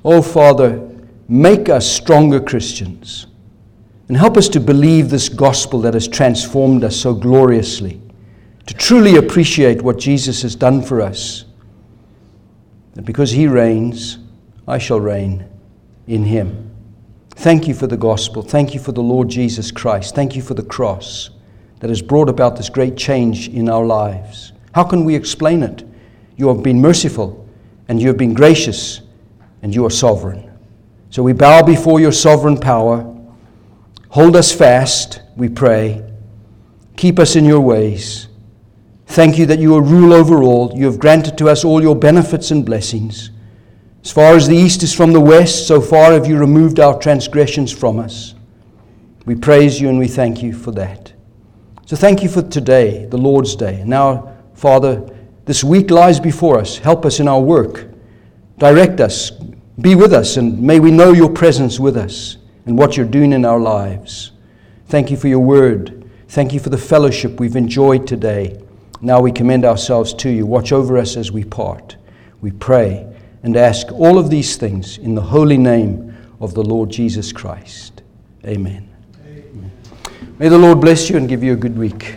Oh, 0.03 0.21
Father, 0.21 0.89
make 1.27 1.69
us 1.69 1.89
stronger 1.89 2.39
Christians 2.39 3.27
and 4.07 4.15
help 4.17 4.37
us 4.37 4.47
to 4.49 4.59
believe 4.59 5.09
this 5.09 5.29
gospel 5.29 5.81
that 5.81 5.93
has 5.93 6.07
transformed 6.07 6.83
us 6.83 6.95
so 6.95 7.13
gloriously, 7.13 8.01
to 8.65 8.73
truly 8.73 9.17
appreciate 9.17 9.81
what 9.81 9.97
Jesus 9.97 10.41
has 10.41 10.55
done 10.55 10.81
for 10.81 11.01
us. 11.01 11.45
That 12.93 13.05
because 13.05 13.31
He 13.31 13.47
reigns, 13.47 14.19
I 14.67 14.77
shall 14.77 14.99
reign 14.99 15.45
in 16.07 16.23
Him. 16.23 16.71
Thank 17.31 17.67
you 17.67 17.73
for 17.73 17.87
the 17.87 17.97
gospel. 17.97 18.41
Thank 18.41 18.73
you 18.73 18.79
for 18.79 18.91
the 18.91 19.03
Lord 19.03 19.29
Jesus 19.29 19.71
Christ. 19.71 20.15
Thank 20.15 20.35
you 20.35 20.41
for 20.41 20.53
the 20.53 20.63
cross 20.63 21.29
that 21.79 21.89
has 21.89 22.01
brought 22.01 22.29
about 22.29 22.55
this 22.55 22.69
great 22.69 22.97
change 22.97 23.49
in 23.49 23.69
our 23.69 23.85
lives. 23.85 24.53
How 24.73 24.83
can 24.83 25.05
we 25.05 25.15
explain 25.15 25.63
it? 25.63 25.83
You 26.35 26.47
have 26.47 26.63
been 26.63 26.81
merciful, 26.81 27.47
and 27.87 28.01
you 28.01 28.07
have 28.07 28.17
been 28.17 28.33
gracious, 28.33 29.01
and 29.61 29.73
you 29.73 29.85
are 29.85 29.91
sovereign. 29.91 30.51
So 31.09 31.23
we 31.23 31.33
bow 31.33 31.63
before 31.63 31.99
your 31.99 32.11
sovereign 32.11 32.57
power. 32.57 33.13
Hold 34.17 34.35
us 34.35 34.51
fast, 34.51 35.21
we 35.35 35.47
pray. 35.47 36.03
Keep 36.95 37.19
us 37.19 37.35
in 37.35 37.45
your 37.45 37.59
ways. 37.59 38.29
Thank 39.05 39.37
you 39.37 39.45
that 39.45 39.59
you 39.59 39.75
are 39.75 39.81
rule 39.83 40.11
over 40.11 40.41
all. 40.41 40.75
You 40.75 40.87
have 40.87 40.97
granted 40.97 41.37
to 41.37 41.49
us 41.49 41.63
all 41.63 41.83
your 41.83 41.95
benefits 41.95 42.49
and 42.49 42.65
blessings. 42.65 43.29
As 44.03 44.11
far 44.11 44.35
as 44.35 44.47
the 44.47 44.55
east 44.55 44.81
is 44.81 44.91
from 44.91 45.13
the 45.13 45.21
west, 45.21 45.67
so 45.67 45.79
far 45.79 46.13
have 46.13 46.25
you 46.25 46.39
removed 46.39 46.79
our 46.79 46.97
transgressions 46.97 47.71
from 47.71 47.99
us. 47.99 48.33
We 49.27 49.35
praise 49.35 49.79
you 49.79 49.87
and 49.87 49.99
we 49.99 50.07
thank 50.07 50.41
you 50.41 50.51
for 50.51 50.71
that. 50.71 51.13
So 51.85 51.95
thank 51.95 52.23
you 52.23 52.29
for 52.29 52.41
today, 52.41 53.05
the 53.05 53.19
Lord's 53.19 53.55
Day. 53.55 53.83
Now, 53.85 54.35
Father, 54.55 55.07
this 55.45 55.63
week 55.63 55.91
lies 55.91 56.19
before 56.19 56.57
us. 56.57 56.79
Help 56.79 57.05
us 57.05 57.19
in 57.19 57.27
our 57.27 57.39
work. 57.39 57.87
Direct 58.57 58.99
us. 58.99 59.29
Be 59.79 59.93
with 59.93 60.11
us, 60.11 60.37
and 60.37 60.59
may 60.59 60.79
we 60.79 60.89
know 60.89 61.13
your 61.13 61.29
presence 61.29 61.79
with 61.79 61.95
us 61.95 62.36
and 62.67 62.77
what 62.77 62.97
you're 62.97 63.05
doing 63.05 63.31
in 63.31 63.45
our 63.45 63.59
lives. 63.59 64.31
Thank 64.87 65.09
you 65.09 65.17
for 65.17 65.29
your 65.29 65.39
word. 65.39 66.09
Thank 66.27 66.53
you 66.53 66.59
for 66.59 66.69
the 66.69 66.77
fellowship 66.77 67.39
we've 67.39 67.55
enjoyed 67.55 68.05
today. 68.05 68.61
Now 69.01 69.21
we 69.21 69.31
commend 69.31 69.63
ourselves 69.63 70.13
to 70.15 70.29
you. 70.29 70.45
Watch 70.45 70.73
over 70.73 70.97
us 70.97 71.15
as 71.15 71.31
we 71.31 71.45
part. 71.45 71.95
We 72.41 72.51
pray 72.51 73.07
and 73.41 73.55
ask 73.55 73.91
all 73.93 74.19
of 74.19 74.29
these 74.29 74.57
things 74.57 74.97
in 74.97 75.15
the 75.15 75.21
holy 75.21 75.57
name 75.57 76.15
of 76.41 76.53
the 76.53 76.63
Lord 76.63 76.89
Jesus 76.89 77.31
Christ. 77.31 78.01
Amen. 78.45 78.89
Amen. 79.25 79.71
May 80.37 80.49
the 80.49 80.57
Lord 80.57 80.81
bless 80.81 81.09
you 81.09 81.15
and 81.15 81.29
give 81.29 81.43
you 81.43 81.53
a 81.53 81.57
good 81.57 81.77
week. 81.77 82.15